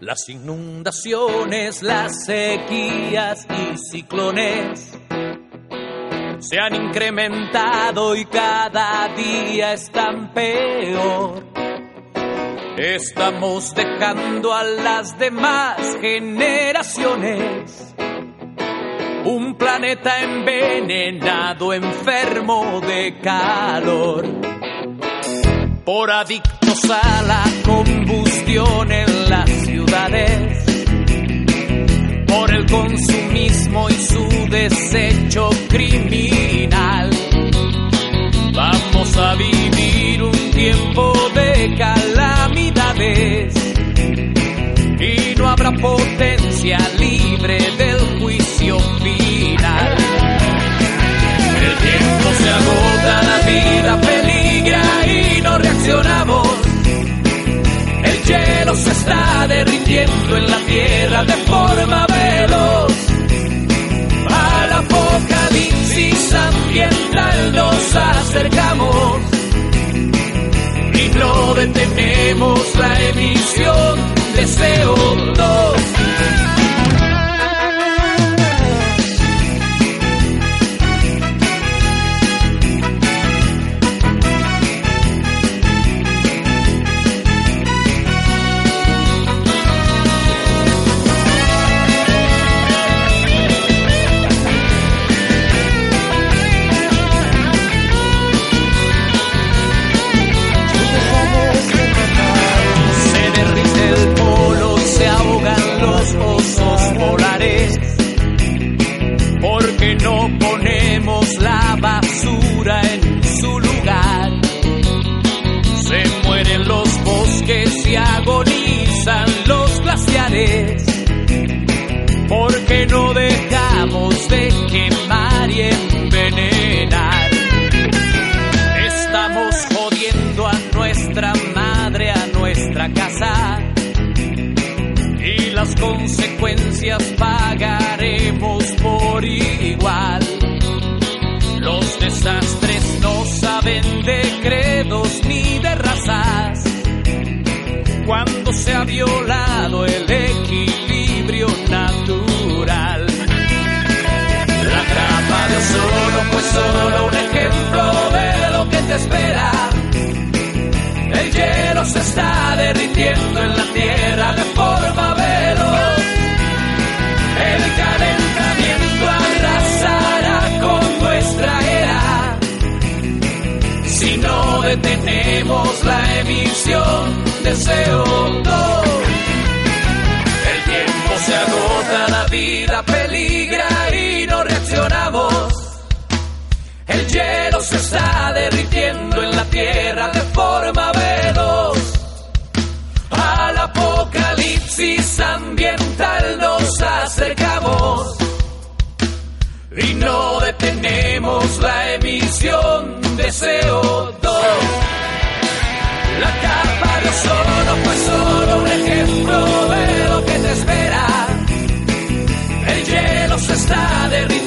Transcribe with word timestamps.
Las 0.00 0.28
inundaciones, 0.28 1.82
las 1.82 2.24
sequías 2.26 3.46
y 3.50 3.76
ciclones 3.76 4.96
se 6.38 6.60
han 6.60 6.74
incrementado 6.74 8.14
y 8.14 8.24
cada 8.26 9.08
día 9.16 9.72
están 9.72 10.32
peor. 10.32 11.44
Estamos 12.76 13.74
dejando 13.74 14.52
a 14.52 14.62
las 14.62 15.18
demás 15.18 15.98
generaciones 16.00 17.94
un 19.24 19.56
planeta 19.56 20.22
envenenado, 20.22 21.72
enfermo 21.72 22.80
de 22.80 23.18
calor. 23.20 24.45
Por 25.86 26.10
adictos 26.10 26.90
a 26.90 27.22
la 27.22 27.44
combustión 27.64 28.90
en 28.90 29.30
las 29.30 29.48
ciudades 29.48 30.64
por 32.26 32.52
el 32.52 32.66
consumismo 32.66 33.88
y 33.88 33.92
su 33.92 34.28
desecho 34.50 35.48
criminal. 35.68 37.10
Vamos 38.52 39.16
a 39.16 39.36
vivir 39.36 40.24
un 40.24 40.50
tiempo 40.50 41.12
de 41.36 41.76
calamidades 41.78 43.54
y 44.98 45.36
no 45.38 45.48
habrá 45.48 45.70
potencia 45.70 46.78
hielo 58.66 58.76
se 58.76 58.90
está 58.90 59.46
derritiendo 59.48 60.36
en 60.36 60.50
la 60.50 60.58
tierra 60.66 61.24
de 61.24 61.32
forma 61.32 62.06
veloz. 62.06 62.92
Al 64.28 64.72
apocalipsis 64.72 66.34
ambiental 66.34 67.52
nos 67.54 67.96
acercamos 67.96 69.20
y 70.94 71.18
no 71.18 71.54
detenemos 71.54 72.60
la 72.76 73.00
emisión 73.10 74.14
de 74.34 74.44
CO2. 74.46 75.95
Porque 122.66 122.86
no 122.86 123.14
dejamos 123.14 124.28
de 124.28 124.48
quemar 124.68 125.48
y 125.48 125.60
envenenar. 125.62 127.30
Estamos 128.84 129.54
jodiendo 129.72 130.48
a 130.48 130.52
nuestra 130.74 131.32
madre, 131.54 132.10
a 132.10 132.26
nuestra 132.36 132.92
casa. 132.92 133.60
Y 135.20 135.50
las 135.50 135.76
consecuencias 135.76 137.04
pagaremos 137.16 138.64
por 138.82 139.24
igual. 139.24 140.26
Los 141.60 142.00
desastres 142.00 142.98
no 143.00 143.24
saben 143.26 144.02
de 144.02 144.40
credos 144.42 145.20
ni 145.24 145.60
de 145.60 145.74
razas. 145.76 146.64
Cuando 148.06 148.52
se 148.52 148.74
ha 148.74 148.84
violado 148.84 149.84
el 149.84 149.95
ozono 155.76 156.20
fue 156.30 156.42
solo 156.42 157.06
un 157.06 157.14
ejemplo 157.14 157.82
de 158.10 158.50
lo 158.56 158.68
que 158.70 158.76
te 158.76 158.94
espera. 158.94 159.50
El 161.12 161.32
hielo 161.32 161.84
se 161.84 161.98
está 162.00 162.56
derritiendo 162.56 163.42
en 163.42 163.56
la 163.56 163.64
tierra 163.72 164.32
de 164.32 164.42
forma 164.54 165.14
veloz. 165.14 166.06
El 167.52 167.62
calentamiento 167.82 169.04
arrasará 169.08 170.60
con 170.60 170.98
nuestra 171.00 171.52
era. 171.80 172.38
Si 173.86 174.16
no 174.18 174.62
detenemos 174.62 175.84
la 175.84 176.20
emisión 176.20 177.24
de 177.44 177.52
CO2. 177.54 178.86
El 180.52 180.62
tiempo 180.72 181.12
se 181.24 181.34
agota, 181.34 182.08
la 182.08 182.24
vida 182.26 182.82
peligra 182.82 183.68
y 183.94 184.26
no 184.26 184.42
reaccionamos. 184.44 185.65
El 187.16 187.22
hielo 187.22 187.60
se 187.62 187.76
está 187.76 188.32
derritiendo 188.34 189.22
en 189.22 189.30
la 189.34 189.44
tierra 189.44 190.08
de 190.08 190.20
forma 190.20 190.92
veloz. 190.92 191.78
Al 193.10 193.56
apocalipsis 193.56 195.20
ambiental 195.20 196.38
nos 196.38 196.82
acercamos 196.82 198.18
y 199.78 199.94
no 199.94 200.40
detenemos 200.40 201.58
la 201.58 201.94
emisión 201.94 203.00
de 203.16 203.28
CO2. 203.28 204.20
La 206.20 206.32
capa 206.42 207.00
de 207.00 207.08
ozono 207.08 207.76
fue 207.82 207.96
solo 207.96 208.58
un 208.60 208.66
ejemplo 208.66 209.68
de 209.68 210.08
lo 210.10 210.24
que 210.26 210.32
te 210.32 210.52
espera. 210.52 211.06
El 212.66 212.84
hielo 212.84 213.38
se 213.38 213.52
está 213.54 214.08
derritiendo 214.10 214.45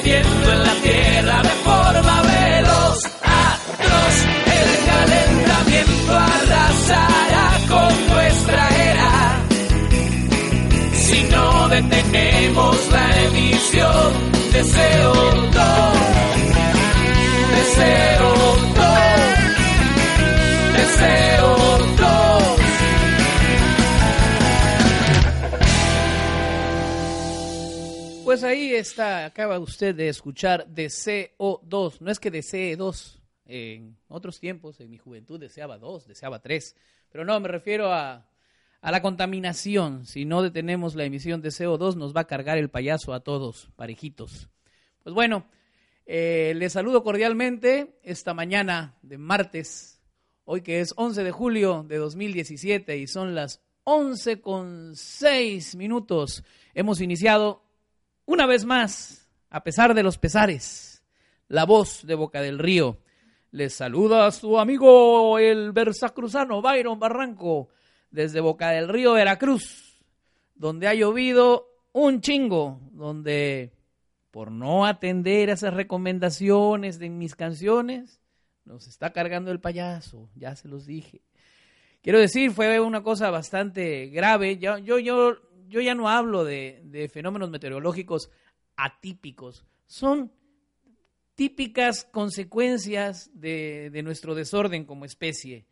ahí 28.50 28.74
está, 28.74 29.24
acaba 29.24 29.58
usted 29.58 29.94
de 29.94 30.08
escuchar 30.08 30.66
Deseo 30.66 31.60
2. 31.62 32.00
No 32.02 32.10
es 32.10 32.18
que 32.18 32.30
desee 32.30 32.76
dos. 32.76 33.22
En 33.46 33.96
otros 34.08 34.38
tiempos, 34.38 34.78
en 34.80 34.90
mi 34.90 34.98
juventud, 34.98 35.40
deseaba 35.40 35.78
dos, 35.78 36.06
deseaba 36.06 36.40
tres. 36.40 36.76
Pero 37.10 37.24
no, 37.24 37.38
me 37.40 37.48
refiero 37.48 37.92
a, 37.92 38.28
a 38.80 38.90
la 38.90 39.02
contaminación. 39.02 40.04
Si 40.04 40.24
no 40.24 40.42
detenemos 40.42 40.94
la 40.94 41.04
emisión 41.04 41.40
de 41.42 41.48
CO2, 41.48 41.96
nos 41.96 42.14
va 42.14 42.22
a 42.22 42.26
cargar 42.26 42.58
el 42.58 42.70
payaso 42.70 43.12
a 43.12 43.20
todos, 43.20 43.70
parejitos. 43.76 44.48
Pues 45.02 45.14
bueno, 45.14 45.46
eh, 46.06 46.52
les 46.56 46.72
saludo 46.72 47.02
cordialmente 47.02 47.98
esta 48.02 48.34
mañana 48.34 48.98
de 49.02 49.18
martes, 49.18 50.00
hoy 50.44 50.62
que 50.62 50.80
es 50.80 50.92
11 50.96 51.24
de 51.24 51.30
julio 51.30 51.84
de 51.88 51.98
2017 51.98 52.98
y 52.98 53.06
son 53.06 53.34
las 53.34 53.62
11 53.84 54.40
con 54.40 54.94
6 54.94 55.76
minutos. 55.76 56.44
Hemos 56.74 57.00
iniciado 57.00 57.69
una 58.30 58.46
vez 58.46 58.64
más, 58.64 59.28
a 59.50 59.64
pesar 59.64 59.92
de 59.92 60.04
los 60.04 60.16
pesares, 60.16 61.02
la 61.48 61.64
voz 61.64 62.06
de 62.06 62.14
Boca 62.14 62.40
del 62.40 62.60
Río. 62.60 62.98
Les 63.50 63.74
saluda 63.74 64.24
a 64.24 64.30
su 64.30 64.60
amigo 64.60 65.36
el 65.40 65.72
versacruzano 65.72 66.62
Byron 66.62 67.00
Barranco 67.00 67.70
desde 68.12 68.38
Boca 68.38 68.70
del 68.70 68.88
Río, 68.88 69.14
Veracruz, 69.14 70.00
donde 70.54 70.86
ha 70.86 70.94
llovido 70.94 71.66
un 71.90 72.20
chingo, 72.20 72.78
donde 72.92 73.72
por 74.30 74.52
no 74.52 74.86
atender 74.86 75.50
a 75.50 75.54
esas 75.54 75.74
recomendaciones 75.74 77.00
de 77.00 77.10
mis 77.10 77.34
canciones, 77.34 78.20
Nos 78.64 78.86
está 78.86 79.12
cargando 79.12 79.50
el 79.50 79.58
payaso, 79.58 80.30
ya 80.36 80.54
se 80.54 80.68
los 80.68 80.86
dije. 80.86 81.22
Quiero 82.00 82.20
decir, 82.20 82.52
fue 82.52 82.78
una 82.78 83.02
cosa 83.02 83.28
bastante 83.30 84.06
grave. 84.06 84.58
Yo, 84.58 84.78
yo, 84.78 85.00
yo, 85.00 85.36
yo 85.70 85.80
ya 85.80 85.94
no 85.94 86.08
hablo 86.08 86.44
de, 86.44 87.08
fenómenos 87.12 87.48
meteorológicos 87.48 88.30
atípicos. 88.76 89.64
Son 89.86 90.32
típicas 91.36 92.04
consecuencias 92.04 93.30
de, 93.32 93.88
de, 93.90 94.02
nuestro 94.02 94.34
desorden 94.34 94.84
como 94.84 95.04
especie. 95.04 95.66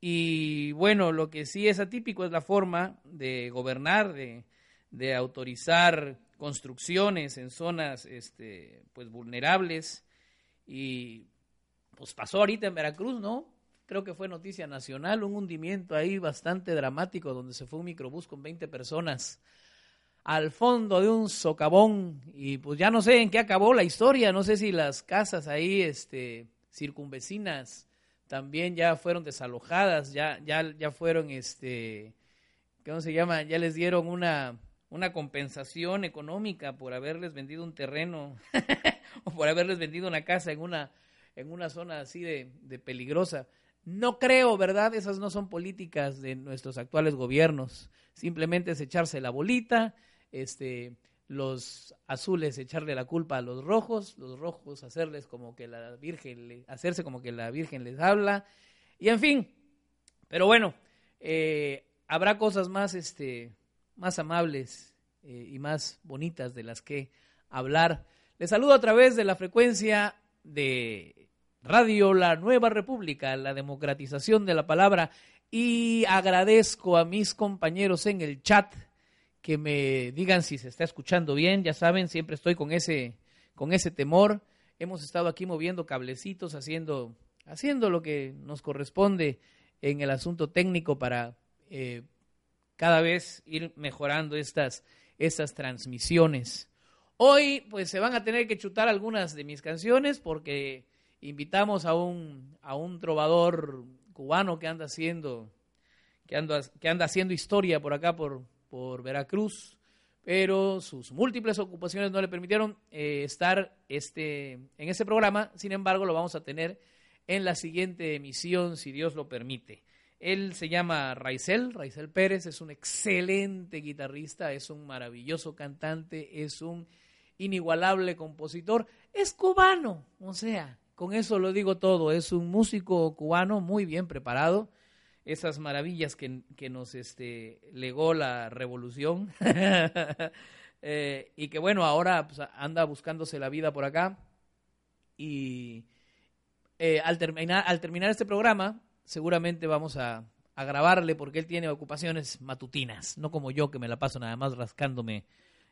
Y 0.00 0.72
bueno, 0.72 1.10
lo 1.10 1.30
que 1.30 1.46
sí 1.46 1.66
es 1.66 1.80
atípico 1.80 2.24
es 2.24 2.30
la 2.30 2.42
forma 2.42 3.00
de 3.04 3.50
gobernar, 3.50 4.12
de, 4.12 4.44
de 4.90 5.14
autorizar 5.14 6.20
construcciones 6.36 7.38
en 7.38 7.50
zonas 7.50 8.04
este, 8.04 8.84
pues 8.92 9.08
vulnerables. 9.10 10.04
Y 10.66 11.26
pues 11.96 12.14
pasó 12.14 12.38
ahorita 12.38 12.66
en 12.66 12.74
Veracruz, 12.74 13.20
¿no? 13.20 13.57
Creo 13.88 14.04
que 14.04 14.12
fue 14.12 14.28
noticia 14.28 14.66
nacional, 14.66 15.24
un 15.24 15.34
hundimiento 15.34 15.96
ahí 15.96 16.18
bastante 16.18 16.74
dramático 16.74 17.32
donde 17.32 17.54
se 17.54 17.64
fue 17.64 17.78
un 17.78 17.86
microbús 17.86 18.28
con 18.28 18.42
20 18.42 18.68
personas 18.68 19.40
al 20.24 20.50
fondo 20.50 21.00
de 21.00 21.08
un 21.08 21.30
socavón 21.30 22.20
y 22.34 22.58
pues 22.58 22.78
ya 22.78 22.90
no 22.90 23.00
sé 23.00 23.22
en 23.22 23.30
qué 23.30 23.38
acabó 23.38 23.72
la 23.72 23.84
historia, 23.84 24.30
no 24.30 24.42
sé 24.42 24.58
si 24.58 24.72
las 24.72 25.02
casas 25.02 25.48
ahí 25.48 25.80
este 25.80 26.48
circunvecinas 26.70 27.88
también 28.26 28.76
ya 28.76 28.94
fueron 28.96 29.24
desalojadas, 29.24 30.12
ya 30.12 30.38
ya 30.44 30.70
ya 30.78 30.90
fueron 30.90 31.30
este 31.30 32.12
¿cómo 32.84 33.00
se 33.00 33.14
llama? 33.14 33.40
Ya 33.40 33.58
les 33.58 33.72
dieron 33.72 34.06
una 34.06 34.58
una 34.90 35.14
compensación 35.14 36.04
económica 36.04 36.76
por 36.76 36.92
haberles 36.92 37.32
vendido 37.32 37.64
un 37.64 37.74
terreno 37.74 38.36
o 39.24 39.30
por 39.30 39.48
haberles 39.48 39.78
vendido 39.78 40.08
una 40.08 40.26
casa 40.26 40.52
en 40.52 40.60
una 40.60 40.90
en 41.36 41.50
una 41.50 41.70
zona 41.70 42.00
así 42.00 42.20
de, 42.20 42.50
de 42.60 42.78
peligrosa. 42.78 43.46
No 43.84 44.18
creo, 44.18 44.56
¿verdad? 44.56 44.94
Esas 44.94 45.18
no 45.18 45.30
son 45.30 45.48
políticas 45.48 46.20
de 46.20 46.36
nuestros 46.36 46.78
actuales 46.78 47.14
gobiernos. 47.14 47.90
Simplemente 48.14 48.72
es 48.72 48.80
echarse 48.80 49.20
la 49.20 49.30
bolita, 49.30 49.94
este, 50.32 50.96
los 51.28 51.94
azules 52.06 52.58
echarle 52.58 52.94
la 52.94 53.04
culpa 53.04 53.36
a 53.36 53.42
los 53.42 53.62
rojos, 53.62 54.16
los 54.18 54.38
rojos 54.38 54.82
hacerles 54.82 55.26
como 55.26 55.54
que 55.54 55.68
la 55.68 55.96
Virgen, 55.96 56.64
hacerse 56.68 57.04
como 57.04 57.22
que 57.22 57.32
la 57.32 57.50
Virgen 57.50 57.84
les 57.84 58.00
habla, 58.00 58.46
y 58.98 59.08
en 59.08 59.20
fin. 59.20 59.54
Pero 60.26 60.46
bueno, 60.46 60.74
eh, 61.20 61.86
habrá 62.06 62.38
cosas 62.38 62.68
más, 62.68 62.94
este, 62.94 63.52
más 63.96 64.18
amables 64.18 64.94
eh, 65.22 65.46
y 65.50 65.58
más 65.58 66.00
bonitas 66.02 66.54
de 66.54 66.62
las 66.62 66.82
que 66.82 67.10
hablar. 67.50 68.06
Les 68.38 68.50
saludo 68.50 68.72
a 68.72 68.80
través 68.80 69.16
de 69.16 69.24
la 69.24 69.36
frecuencia 69.36 70.16
de 70.44 71.27
Radio 71.68 72.14
La 72.14 72.34
Nueva 72.34 72.70
República, 72.70 73.36
la 73.36 73.52
democratización 73.52 74.46
de 74.46 74.54
la 74.54 74.66
palabra, 74.66 75.10
y 75.50 76.06
agradezco 76.08 76.96
a 76.96 77.04
mis 77.04 77.34
compañeros 77.34 78.06
en 78.06 78.22
el 78.22 78.42
chat 78.42 78.74
que 79.42 79.58
me 79.58 80.10
digan 80.12 80.42
si 80.42 80.56
se 80.56 80.68
está 80.68 80.84
escuchando 80.84 81.34
bien. 81.34 81.64
Ya 81.64 81.74
saben, 81.74 82.08
siempre 82.08 82.36
estoy 82.36 82.54
con 82.54 82.72
ese, 82.72 83.18
con 83.54 83.74
ese 83.74 83.90
temor. 83.90 84.40
Hemos 84.78 85.04
estado 85.04 85.28
aquí 85.28 85.44
moviendo 85.44 85.84
cablecitos, 85.84 86.54
haciendo, 86.54 87.14
haciendo 87.44 87.90
lo 87.90 88.00
que 88.00 88.34
nos 88.38 88.62
corresponde 88.62 89.38
en 89.82 90.00
el 90.00 90.08
asunto 90.08 90.48
técnico 90.48 90.98
para 90.98 91.36
eh, 91.68 92.00
cada 92.76 93.02
vez 93.02 93.42
ir 93.44 93.74
mejorando 93.76 94.36
estas, 94.36 94.84
estas 95.18 95.52
transmisiones. 95.52 96.70
Hoy, 97.18 97.66
pues 97.68 97.90
se 97.90 98.00
van 98.00 98.14
a 98.14 98.24
tener 98.24 98.48
que 98.48 98.56
chutar 98.56 98.88
algunas 98.88 99.34
de 99.34 99.44
mis 99.44 99.60
canciones 99.60 100.18
porque 100.18 100.86
invitamos 101.20 101.84
a 101.84 101.94
un, 101.94 102.56
a 102.62 102.76
un 102.76 103.00
trovador 103.00 103.84
cubano 104.12 104.58
que 104.58 104.66
anda 104.66 104.86
haciendo, 104.86 105.50
que 106.26 106.36
anda, 106.36 106.60
que 106.80 106.88
anda 106.88 107.04
haciendo 107.04 107.34
historia 107.34 107.80
por 107.80 107.94
acá, 107.94 108.16
por, 108.16 108.42
por 108.68 109.02
Veracruz, 109.02 109.78
pero 110.24 110.80
sus 110.80 111.12
múltiples 111.12 111.58
ocupaciones 111.58 112.10
no 112.10 112.20
le 112.20 112.28
permitieron 112.28 112.76
eh, 112.90 113.22
estar 113.24 113.74
este, 113.88 114.52
en 114.52 114.88
ese 114.88 115.06
programa, 115.06 115.50
sin 115.54 115.72
embargo 115.72 116.04
lo 116.04 116.14
vamos 116.14 116.34
a 116.34 116.44
tener 116.44 116.78
en 117.26 117.44
la 117.44 117.54
siguiente 117.54 118.14
emisión, 118.14 118.76
si 118.76 118.92
Dios 118.92 119.14
lo 119.14 119.28
permite. 119.28 119.84
Él 120.20 120.54
se 120.54 120.68
llama 120.68 121.14
Raizel, 121.14 121.72
Raizel 121.72 122.10
Pérez, 122.10 122.46
es 122.46 122.60
un 122.60 122.70
excelente 122.70 123.78
guitarrista, 123.78 124.52
es 124.52 124.68
un 124.68 124.86
maravilloso 124.86 125.54
cantante, 125.54 126.42
es 126.42 126.60
un 126.60 126.88
inigualable 127.38 128.16
compositor, 128.16 128.86
es 129.12 129.32
cubano, 129.32 130.04
o 130.20 130.34
sea, 130.34 130.78
con 130.98 131.14
eso 131.14 131.38
lo 131.38 131.52
digo 131.52 131.78
todo, 131.78 132.10
es 132.10 132.32
un 132.32 132.48
músico 132.48 133.14
cubano 133.14 133.60
muy 133.60 133.84
bien 133.86 134.08
preparado, 134.08 134.68
esas 135.24 135.60
maravillas 135.60 136.16
que, 136.16 136.42
que 136.56 136.70
nos 136.70 136.96
este, 136.96 137.60
legó 137.72 138.14
la 138.14 138.50
revolución. 138.50 139.32
Eh, 140.80 141.32
y 141.34 141.48
que 141.48 141.58
bueno, 141.58 141.84
ahora 141.84 142.28
pues, 142.28 142.38
anda 142.54 142.84
buscándose 142.84 143.40
la 143.40 143.48
vida 143.48 143.72
por 143.72 143.84
acá. 143.84 144.16
Y 145.16 145.86
eh, 146.78 147.00
al, 147.00 147.18
terminar, 147.18 147.64
este 148.08 148.24
programa 148.24 148.80
seguramente 149.04 149.66
vamos 149.66 149.96
a, 149.96 150.22
a, 150.54 150.64
grabarle 150.64 151.16
porque 151.16 151.40
él 151.40 151.46
tiene 151.46 151.68
ocupaciones 151.68 152.40
matutinas, 152.40 153.18
no 153.18 153.32
como 153.32 153.50
yo 153.50 153.72
que 153.72 153.80
me 153.80 153.88
la 153.88 153.98
paso 153.98 154.20
nada 154.20 154.36
más 154.36 154.56
rascándome 154.56 155.24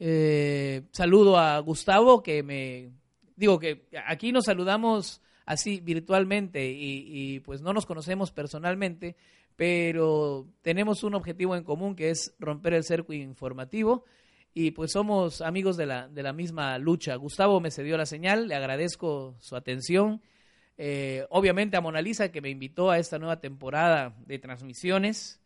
Eh, 0.00 0.82
saludo 0.90 1.38
a 1.38 1.58
Gustavo, 1.60 2.22
que 2.22 2.42
me... 2.42 2.90
Digo 3.36 3.60
que 3.60 3.86
aquí 4.06 4.32
nos 4.32 4.46
saludamos 4.46 5.22
así 5.46 5.80
virtualmente 5.80 6.68
y, 6.68 7.04
y 7.06 7.40
pues 7.40 7.62
no 7.62 7.72
nos 7.72 7.86
conocemos 7.86 8.32
personalmente, 8.32 9.14
pero 9.54 10.48
tenemos 10.62 11.04
un 11.04 11.14
objetivo 11.14 11.54
en 11.54 11.62
común 11.62 11.94
que 11.94 12.10
es 12.10 12.34
romper 12.40 12.74
el 12.74 12.82
cerco 12.82 13.12
informativo 13.12 14.04
y 14.52 14.72
pues 14.72 14.90
somos 14.90 15.40
amigos 15.40 15.76
de 15.76 15.86
la, 15.86 16.08
de 16.08 16.24
la 16.24 16.32
misma 16.32 16.76
lucha. 16.78 17.14
Gustavo 17.14 17.60
me 17.60 17.70
cedió 17.70 17.96
la 17.96 18.06
señal, 18.06 18.48
le 18.48 18.56
agradezco 18.56 19.36
su 19.38 19.54
atención 19.54 20.20
eh, 20.80 21.26
obviamente 21.30 21.76
a 21.76 21.80
Mona 21.80 22.00
Lisa 22.00 22.30
que 22.30 22.40
me 22.40 22.50
invitó 22.50 22.90
a 22.90 22.98
esta 22.98 23.18
nueva 23.18 23.40
temporada 23.40 24.14
de 24.26 24.38
transmisiones. 24.38 25.40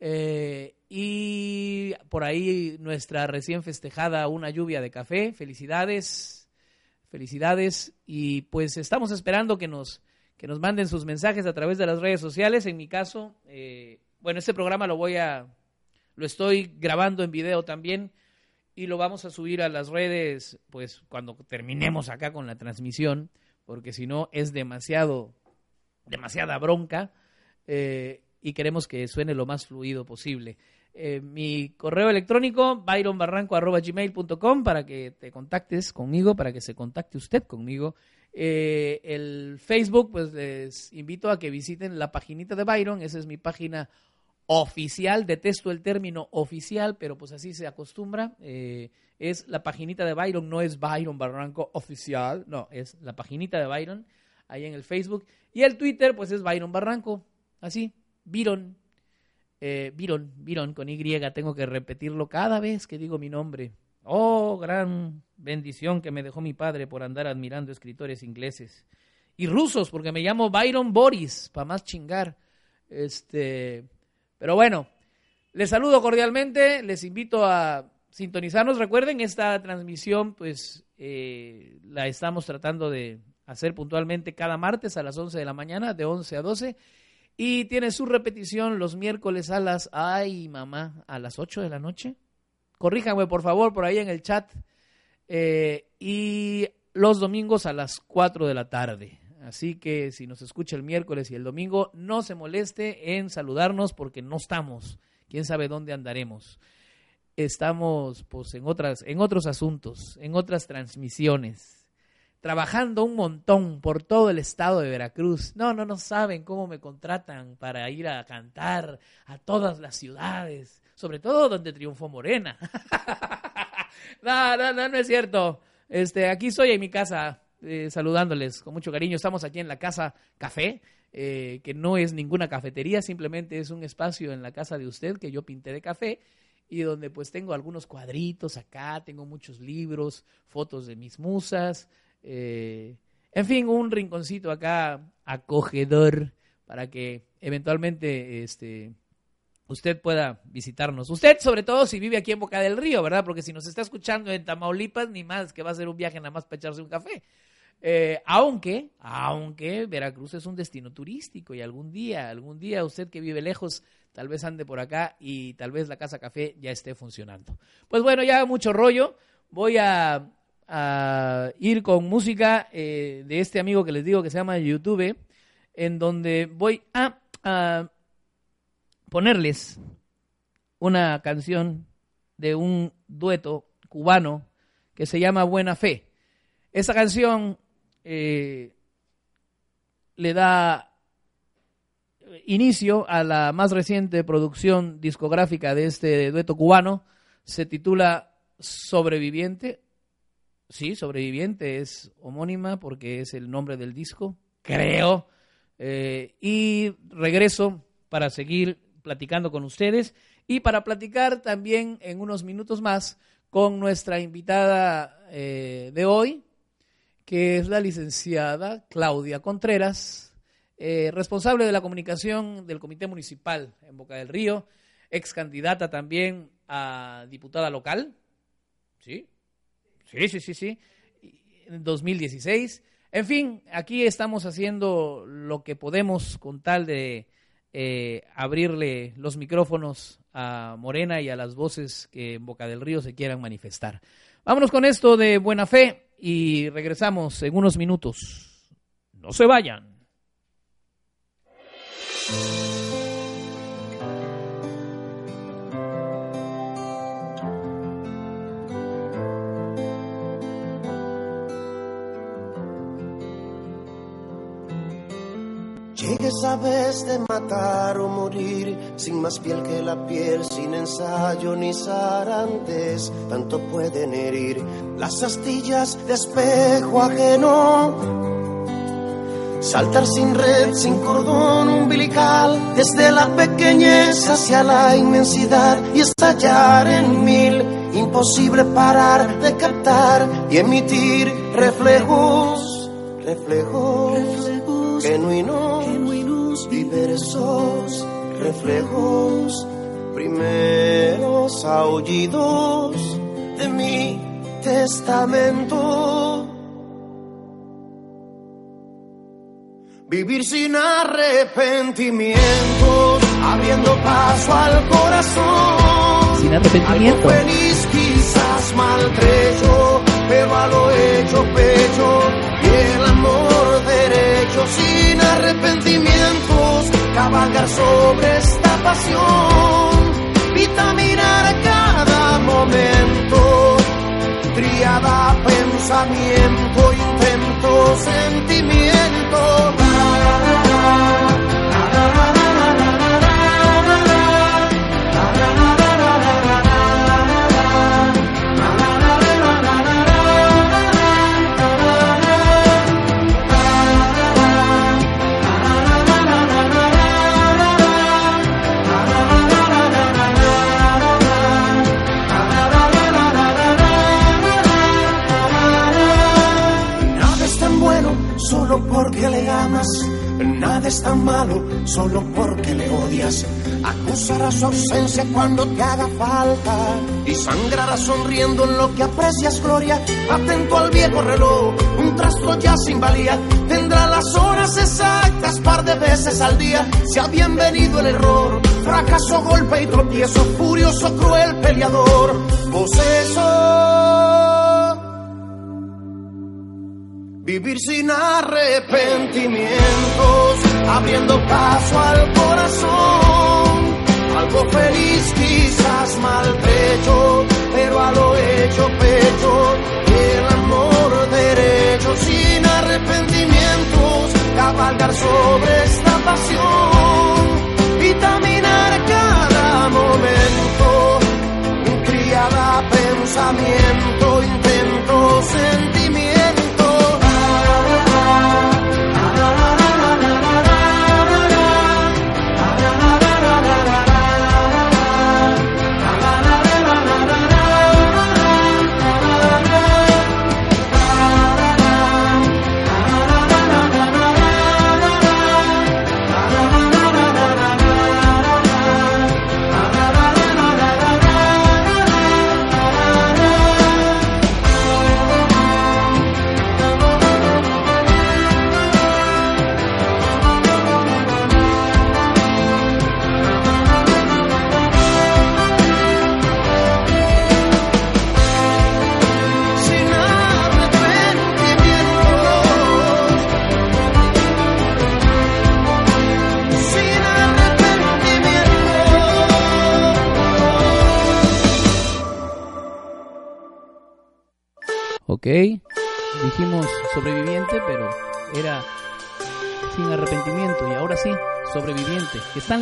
Eh, 0.00 0.74
y 0.88 1.94
por 2.08 2.24
ahí 2.24 2.76
nuestra 2.80 3.28
recién 3.28 3.62
festejada 3.62 4.26
Una 4.26 4.50
lluvia 4.50 4.80
de 4.80 4.90
café. 4.90 5.32
Felicidades, 5.34 6.48
felicidades. 7.10 7.92
Y 8.06 8.42
pues 8.42 8.78
estamos 8.78 9.10
esperando 9.10 9.58
que 9.58 9.68
nos, 9.68 10.00
que 10.38 10.48
nos 10.48 10.58
manden 10.58 10.88
sus 10.88 11.04
mensajes 11.04 11.44
a 11.44 11.52
través 11.52 11.76
de 11.76 11.86
las 11.86 12.00
redes 12.00 12.20
sociales. 12.20 12.64
En 12.64 12.78
mi 12.78 12.88
caso, 12.88 13.36
eh, 13.44 14.00
bueno, 14.20 14.38
este 14.38 14.54
programa 14.54 14.86
lo 14.86 14.96
voy 14.96 15.16
a, 15.16 15.46
lo 16.16 16.24
estoy 16.24 16.74
grabando 16.78 17.22
en 17.22 17.30
video 17.30 17.62
también 17.62 18.10
y 18.74 18.86
lo 18.86 18.96
vamos 18.96 19.26
a 19.26 19.30
subir 19.30 19.60
a 19.60 19.68
las 19.68 19.90
redes, 19.90 20.58
pues 20.70 21.02
cuando 21.10 21.34
terminemos 21.46 22.08
acá 22.08 22.32
con 22.32 22.46
la 22.46 22.56
transmisión 22.56 23.30
porque 23.64 23.92
si 23.92 24.06
no 24.06 24.28
es 24.32 24.52
demasiado, 24.52 25.34
demasiada 26.06 26.58
bronca. 26.58 27.12
Eh, 27.66 28.22
y 28.40 28.54
queremos 28.54 28.88
que 28.88 29.06
suene 29.08 29.34
lo 29.34 29.46
más 29.46 29.66
fluido 29.66 30.04
posible. 30.04 30.58
Eh, 30.94 31.20
mi 31.22 31.70
correo 31.70 32.10
electrónico, 32.10 32.76
byronbarranco.gmail.com 32.76 34.62
para 34.62 34.84
que 34.84 35.10
te 35.12 35.30
contactes 35.30 35.92
conmigo, 35.92 36.36
para 36.36 36.52
que 36.52 36.60
se 36.60 36.74
contacte 36.74 37.16
usted 37.16 37.44
conmigo. 37.44 37.94
Eh, 38.34 39.00
el 39.04 39.58
Facebook, 39.58 40.10
pues 40.10 40.32
les 40.32 40.92
invito 40.92 41.30
a 41.30 41.38
que 41.38 41.50
visiten 41.50 41.98
la 41.98 42.12
paginita 42.12 42.56
de 42.56 42.64
Byron, 42.64 43.00
esa 43.00 43.18
es 43.18 43.26
mi 43.26 43.36
página 43.36 43.88
oficial, 44.46 45.26
detesto 45.26 45.70
el 45.70 45.82
término 45.82 46.28
oficial, 46.30 46.96
pero 46.96 47.16
pues 47.16 47.32
así 47.32 47.54
se 47.54 47.66
acostumbra. 47.66 48.36
Eh, 48.40 48.90
es 49.18 49.46
la 49.48 49.62
paginita 49.62 50.04
de 50.04 50.14
Byron, 50.14 50.48
no 50.48 50.60
es 50.60 50.78
Byron 50.80 51.16
Barranco 51.16 51.70
oficial, 51.74 52.44
no, 52.48 52.68
es 52.70 52.96
la 53.02 53.14
paginita 53.14 53.58
de 53.58 53.66
Byron 53.66 54.06
ahí 54.48 54.64
en 54.64 54.74
el 54.74 54.82
Facebook. 54.82 55.24
Y 55.52 55.62
el 55.62 55.76
Twitter, 55.76 56.14
pues 56.16 56.32
es 56.32 56.42
Byron 56.42 56.72
Barranco, 56.72 57.24
así, 57.60 57.92
Byron, 58.24 58.76
eh, 59.60 59.92
Byron, 59.96 60.32
Byron 60.36 60.74
con 60.74 60.88
Y, 60.88 61.20
tengo 61.30 61.54
que 61.54 61.66
repetirlo 61.66 62.28
cada 62.28 62.60
vez 62.60 62.86
que 62.86 62.98
digo 62.98 63.18
mi 63.18 63.30
nombre. 63.30 63.72
Oh, 64.04 64.58
gran 64.58 65.22
bendición 65.36 66.02
que 66.02 66.10
me 66.10 66.22
dejó 66.22 66.40
mi 66.40 66.52
padre 66.52 66.86
por 66.86 67.02
andar 67.02 67.26
admirando 67.26 67.70
escritores 67.70 68.22
ingleses. 68.22 68.84
Y 69.36 69.46
rusos, 69.46 69.90
porque 69.90 70.12
me 70.12 70.20
llamo 70.20 70.50
Byron 70.50 70.92
Boris, 70.92 71.48
para 71.52 71.64
más 71.64 71.84
chingar. 71.84 72.36
Este, 72.88 73.84
pero 74.42 74.56
bueno, 74.56 74.88
les 75.52 75.70
saludo 75.70 76.02
cordialmente, 76.02 76.82
les 76.82 77.04
invito 77.04 77.46
a 77.46 77.92
sintonizarnos. 78.10 78.76
Recuerden, 78.76 79.20
esta 79.20 79.62
transmisión, 79.62 80.34
pues, 80.34 80.84
eh, 80.98 81.78
la 81.84 82.08
estamos 82.08 82.44
tratando 82.44 82.90
de 82.90 83.20
hacer 83.46 83.72
puntualmente 83.72 84.34
cada 84.34 84.56
martes 84.56 84.96
a 84.96 85.04
las 85.04 85.16
11 85.16 85.38
de 85.38 85.44
la 85.44 85.52
mañana, 85.52 85.94
de 85.94 86.06
11 86.06 86.38
a 86.38 86.42
12. 86.42 86.76
Y 87.36 87.66
tiene 87.66 87.92
su 87.92 88.04
repetición 88.04 88.80
los 88.80 88.96
miércoles 88.96 89.48
a 89.52 89.60
las, 89.60 89.88
ay 89.92 90.48
mamá, 90.48 91.04
a 91.06 91.20
las 91.20 91.38
8 91.38 91.60
de 91.60 91.68
la 91.68 91.78
noche. 91.78 92.16
Corríjanme 92.78 93.28
por 93.28 93.42
favor 93.42 93.72
por 93.72 93.84
ahí 93.84 93.98
en 93.98 94.08
el 94.08 94.22
chat. 94.22 94.50
Eh, 95.28 95.86
y 96.00 96.66
los 96.94 97.20
domingos 97.20 97.64
a 97.64 97.72
las 97.72 98.00
4 98.00 98.48
de 98.48 98.54
la 98.54 98.68
tarde. 98.68 99.20
Así 99.42 99.74
que 99.74 100.12
si 100.12 100.28
nos 100.28 100.40
escucha 100.40 100.76
el 100.76 100.84
miércoles 100.84 101.30
y 101.30 101.34
el 101.34 101.42
domingo, 101.42 101.90
no 101.94 102.22
se 102.22 102.36
moleste 102.36 103.16
en 103.16 103.28
saludarnos 103.28 103.92
porque 103.92 104.22
no 104.22 104.36
estamos. 104.36 105.00
Quién 105.28 105.44
sabe 105.44 105.66
dónde 105.66 105.92
andaremos. 105.92 106.60
Estamos 107.36 108.22
pues 108.24 108.54
en 108.54 108.66
otras 108.66 109.02
en 109.02 109.20
otros 109.20 109.46
asuntos, 109.46 110.16
en 110.20 110.36
otras 110.36 110.68
transmisiones, 110.68 111.88
trabajando 112.40 113.02
un 113.02 113.16
montón 113.16 113.80
por 113.80 114.04
todo 114.04 114.30
el 114.30 114.38
estado 114.38 114.80
de 114.80 114.90
Veracruz. 114.90 115.56
No, 115.56 115.72
no 115.74 115.86
no 115.86 115.96
saben 115.96 116.44
cómo 116.44 116.68
me 116.68 116.78
contratan 116.78 117.56
para 117.56 117.90
ir 117.90 118.06
a 118.06 118.24
cantar 118.24 119.00
a 119.26 119.38
todas 119.38 119.80
las 119.80 119.96
ciudades, 119.96 120.82
sobre 120.94 121.18
todo 121.18 121.48
donde 121.48 121.72
triunfó 121.72 122.08
Morena. 122.08 122.58
no, 124.22 124.56
no, 124.56 124.72
no, 124.72 124.88
no 124.88 124.98
es 124.98 125.06
cierto. 125.08 125.60
Este, 125.88 126.28
aquí 126.28 126.48
estoy 126.48 126.70
en 126.70 126.80
mi 126.80 126.90
casa 126.90 127.41
eh, 127.62 127.88
saludándoles 127.90 128.62
con 128.62 128.74
mucho 128.74 128.92
cariño. 128.92 129.16
Estamos 129.16 129.44
aquí 129.44 129.60
en 129.60 129.68
la 129.68 129.78
Casa 129.78 130.14
Café, 130.38 130.82
eh, 131.12 131.60
que 131.62 131.74
no 131.74 131.96
es 131.96 132.12
ninguna 132.12 132.48
cafetería, 132.48 133.02
simplemente 133.02 133.58
es 133.58 133.70
un 133.70 133.84
espacio 133.84 134.32
en 134.32 134.42
la 134.42 134.52
casa 134.52 134.78
de 134.78 134.86
usted 134.86 135.18
que 135.18 135.30
yo 135.30 135.42
pinté 135.42 135.72
de 135.72 135.80
café 135.80 136.20
y 136.68 136.80
donde 136.80 137.10
pues 137.10 137.30
tengo 137.30 137.52
algunos 137.52 137.86
cuadritos 137.86 138.56
acá, 138.56 139.04
tengo 139.04 139.26
muchos 139.26 139.60
libros, 139.60 140.24
fotos 140.46 140.86
de 140.86 140.96
mis 140.96 141.18
musas, 141.18 141.88
eh, 142.22 142.96
en 143.32 143.46
fin, 143.46 143.68
un 143.68 143.90
rinconcito 143.90 144.50
acá 144.50 145.06
acogedor 145.24 146.32
para 146.64 146.88
que 146.88 147.26
eventualmente 147.40 148.42
este, 148.42 148.94
usted 149.66 150.00
pueda 150.00 150.40
visitarnos. 150.44 151.10
Usted, 151.10 151.38
sobre 151.40 151.62
todo, 151.62 151.86
si 151.86 152.00
vive 152.00 152.16
aquí 152.16 152.32
en 152.32 152.40
Boca 152.40 152.60
del 152.60 152.76
Río, 152.76 153.02
¿verdad? 153.02 153.24
Porque 153.24 153.42
si 153.42 153.52
nos 153.52 153.66
está 153.66 153.82
escuchando 153.82 154.30
en 154.30 154.44
Tamaulipas, 154.44 155.10
ni 155.10 155.24
más 155.24 155.52
que 155.52 155.62
va 155.62 155.70
a 155.70 155.74
ser 155.74 155.88
un 155.88 155.96
viaje 155.96 156.18
nada 156.20 156.30
más 156.30 156.44
para 156.44 156.56
echarse 156.56 156.80
un 156.80 156.88
café. 156.88 157.22
Eh, 157.84 158.22
aunque, 158.26 158.90
aunque 159.00 159.86
Veracruz 159.86 160.34
es 160.34 160.46
un 160.46 160.54
destino 160.54 160.92
turístico 160.92 161.52
y 161.52 161.60
algún 161.60 161.90
día, 161.90 162.30
algún 162.30 162.60
día 162.60 162.84
usted 162.84 163.10
que 163.10 163.20
vive 163.20 163.42
lejos, 163.42 163.82
tal 164.12 164.28
vez 164.28 164.44
ande 164.44 164.64
por 164.64 164.78
acá 164.78 165.16
y 165.18 165.54
tal 165.54 165.72
vez 165.72 165.88
la 165.88 165.96
Casa 165.96 166.20
Café 166.20 166.54
ya 166.60 166.70
esté 166.70 166.94
funcionando. 166.94 167.58
Pues 167.88 168.04
bueno, 168.04 168.22
ya 168.22 168.44
mucho 168.46 168.72
rollo. 168.72 169.16
Voy 169.50 169.78
a, 169.78 170.30
ir 171.58 171.82
con 171.82 172.08
música 172.08 172.68
eh, 172.72 173.24
de 173.26 173.40
este 173.40 173.60
amigo 173.60 173.84
que 173.84 173.92
les 173.92 174.04
digo 174.04 174.22
que 174.22 174.30
se 174.30 174.38
llama 174.38 174.58
YouTube, 174.58 175.16
en 175.74 175.98
donde 175.98 176.46
voy 176.46 176.82
a, 176.94 177.18
a 177.42 177.90
ponerles 179.10 179.80
una 180.78 181.20
canción 181.20 181.84
de 182.38 182.54
un 182.54 182.92
dueto 183.08 183.66
cubano 183.88 184.46
que 184.94 185.04
se 185.04 185.20
llama 185.20 185.42
Buena 185.42 185.74
Fe. 185.74 186.06
Esa 186.72 186.94
canción 186.94 187.58
eh, 188.04 188.74
le 190.16 190.34
da 190.34 190.92
inicio 192.46 193.08
a 193.08 193.24
la 193.24 193.52
más 193.52 193.72
reciente 193.72 194.24
producción 194.24 195.00
discográfica 195.00 195.74
de 195.74 195.86
este 195.86 196.30
dueto 196.30 196.56
cubano. 196.56 197.04
Se 197.44 197.66
titula 197.66 198.34
Sobreviviente. 198.58 199.82
Sí, 200.68 200.94
Sobreviviente 200.94 201.78
es 201.78 202.12
homónima 202.20 202.80
porque 202.80 203.20
es 203.20 203.34
el 203.34 203.50
nombre 203.50 203.76
del 203.76 203.92
disco, 203.92 204.36
creo. 204.62 205.28
Eh, 205.78 206.36
y 206.40 206.94
regreso 207.08 207.84
para 208.08 208.30
seguir 208.30 208.78
platicando 209.02 209.50
con 209.50 209.64
ustedes 209.64 210.14
y 210.46 210.60
para 210.60 210.84
platicar 210.84 211.42
también 211.42 211.98
en 212.00 212.20
unos 212.20 212.44
minutos 212.44 212.80
más 212.80 213.18
con 213.50 213.80
nuestra 213.80 214.20
invitada 214.20 215.26
eh, 215.30 215.90
de 215.92 216.06
hoy, 216.06 216.44
que 217.32 217.56
es 217.56 217.66
la 217.66 217.80
licenciada 217.80 218.84
Claudia 218.90 219.40
Contreras, 219.40 220.34
eh, 220.76 221.10
responsable 221.14 221.64
de 221.64 221.72
la 221.72 221.80
comunicación 221.80 222.66
del 222.66 222.78
Comité 222.78 223.06
Municipal 223.06 223.72
en 223.88 223.96
Boca 223.96 224.16
del 224.16 224.28
Río, 224.28 224.66
ex 225.10 225.32
candidata 225.32 225.88
también 225.88 226.50
a 226.68 227.24
diputada 227.30 227.70
local, 227.70 228.14
¿sí? 228.98 229.30
Sí, 230.04 230.28
sí, 230.28 230.40
sí, 230.40 230.52
sí, 230.52 230.78
en 231.68 231.82
2016. 231.82 232.82
En 233.12 233.24
fin, 233.24 233.62
aquí 233.72 234.04
estamos 234.04 234.44
haciendo 234.44 235.24
lo 235.26 235.64
que 235.64 235.74
podemos 235.74 236.36
con 236.36 236.60
tal 236.60 236.84
de 236.84 237.28
eh, 237.72 238.24
abrirle 238.34 239.14
los 239.16 239.38
micrófonos 239.38 240.20
a 240.34 240.76
Morena 240.78 241.22
y 241.22 241.30
a 241.30 241.36
las 241.36 241.54
voces 241.54 242.08
que 242.12 242.34
en 242.34 242.44
Boca 242.44 242.66
del 242.66 242.82
Río 242.82 243.00
se 243.00 243.14
quieran 243.14 243.40
manifestar. 243.40 244.02
Vámonos 244.44 244.70
con 244.70 244.84
esto 244.84 245.16
de 245.16 245.38
buena 245.38 245.64
fe 245.64 246.11
y 246.24 246.70
regresamos 246.70 247.42
en 247.42 247.56
unos 247.56 247.76
minutos. 247.76 248.70
No 249.12 249.32
se 249.32 249.44
vayan. 249.44 250.06
Llegue 266.12 266.30
sabes 266.42 267.06
de 267.06 267.18
matar 267.20 267.98
o 267.98 268.06
morir, 268.06 268.76
sin 268.96 269.22
más 269.22 269.38
piel 269.38 269.62
que 269.62 269.80
la 269.80 270.06
piel, 270.06 270.44
sin 270.44 270.74
ensayo 270.74 271.56
ni 271.56 271.72
zarantes, 271.72 273.10
tanto 273.30 273.58
pueden 273.58 274.12
herir 274.12 274.62
las 274.98 275.22
astillas 275.22 275.96
de 276.06 276.12
espejo 276.12 277.00
ajeno. 277.00 277.94
Saltar 279.60 280.06
sin 280.06 280.34
red, 280.34 280.74
sin 280.74 280.98
cordón 280.98 281.70
umbilical, 281.70 282.74
desde 282.76 283.10
la 283.10 283.34
pequeñez 283.34 284.28
hacia 284.28 284.62
la 284.62 284.94
inmensidad 284.94 285.78
y 285.94 286.00
estallar 286.00 286.88
en 286.88 287.24
mil. 287.24 287.62
Imposible 287.94 288.66
parar 288.66 289.40
de 289.40 289.56
captar 289.56 290.28
y 290.50 290.58
emitir 290.58 291.32
reflejos, 291.54 292.90
reflejos, 293.24 294.18
reflejos 294.18 295.02
genuinos 295.02 295.71
diversos 296.68 298.06
reflejos, 298.38 299.66
primeros 300.14 301.64
aullidos 301.64 302.96
de 303.58 303.68
mi 303.68 304.20
testamento. 304.62 306.48
Vivir 310.08 310.44
sin 310.44 310.76
arrepentimiento, 310.76 313.18
abriendo 313.44 313.96
paso 314.02 314.52
al 314.52 314.88
corazón. 314.88 316.36
Sin 316.38 316.54
arrepentimiento. 316.54 317.28
feliz, 317.28 317.88
quizás 317.90 318.74
maltrecho, 318.76 320.02
pero 320.28 320.54
a 320.54 320.66
lo 320.66 320.90
hecho 320.90 321.42
pecho 321.54 322.20
y 322.62 322.66
el 322.66 323.11
pasión, 328.92 330.54
vitaminar 330.54 331.44
cada 331.62 332.38
momento, 332.40 333.76
triada 334.54 335.34
pensamiento, 335.46 336.80
intento, 336.92 337.96
sentimiento. 337.96 339.31
Tan 371.00 371.24
malo 371.24 371.62
solo 371.84 372.22
porque 372.34 372.74
le 372.74 372.90
odias. 372.90 373.46
Acusará 373.84 374.50
su 374.50 374.66
ausencia 374.66 375.24
cuando 375.32 375.66
te 375.66 375.82
haga 375.82 376.08
falta. 376.18 376.76
Y 377.24 377.34
sangrará 377.34 377.96
sonriendo 377.96 378.64
en 378.64 378.76
lo 378.76 378.94
que 378.94 379.04
aprecias 379.04 379.62
gloria. 379.62 380.04
Atento 380.30 380.76
al 380.76 380.90
viejo 380.90 381.22
reloj, 381.22 381.74
un 381.98 382.16
trastro 382.16 382.58
ya 382.58 382.76
sin 382.76 383.00
valía. 383.00 383.38
Tendrá 383.68 384.06
las 384.08 384.34
horas 384.34 384.76
exactas 384.76 385.60
par 385.60 385.84
de 385.84 385.94
veces 385.94 386.40
al 386.40 386.58
día. 386.58 386.86
Sea 387.12 387.28
bienvenido 387.28 388.00
el 388.00 388.06
error, 388.06 388.60
fracaso, 388.84 389.40
golpe 389.42 389.82
y 389.82 389.86
tropiezo. 389.86 390.44
Furioso, 390.58 391.16
cruel 391.16 391.56
peleador, 391.60 392.36
posesor. 392.70 394.32
Vivir 397.44 397.76
sin 397.80 398.08
arrepentimientos, 398.08 400.60
abriendo 400.88 401.38
paso 401.46 401.98
al 401.98 402.32
corazón. 402.32 403.72
Algo 404.36 404.70
feliz, 404.70 405.32
quizás 405.34 406.18
maltrecho, 406.18 407.46
pero 407.74 408.00
a 408.00 408.12
lo 408.12 408.36
hecho 408.36 408.88
pecho. 408.98 409.76
El 410.06 410.46
amor 410.54 411.30
derecho, 411.30 412.16
sin 412.16 412.66
arrepentimientos, 412.66 414.32
cabalgar 414.56 415.12
sobre 415.14 415.84
esta 415.84 416.18
pasión, 416.24 417.98
vitaminar 417.98 419.04
cada 419.06 419.88
momento. 419.88 421.18
Criada 422.04 422.82
pensamiento, 422.90 423.81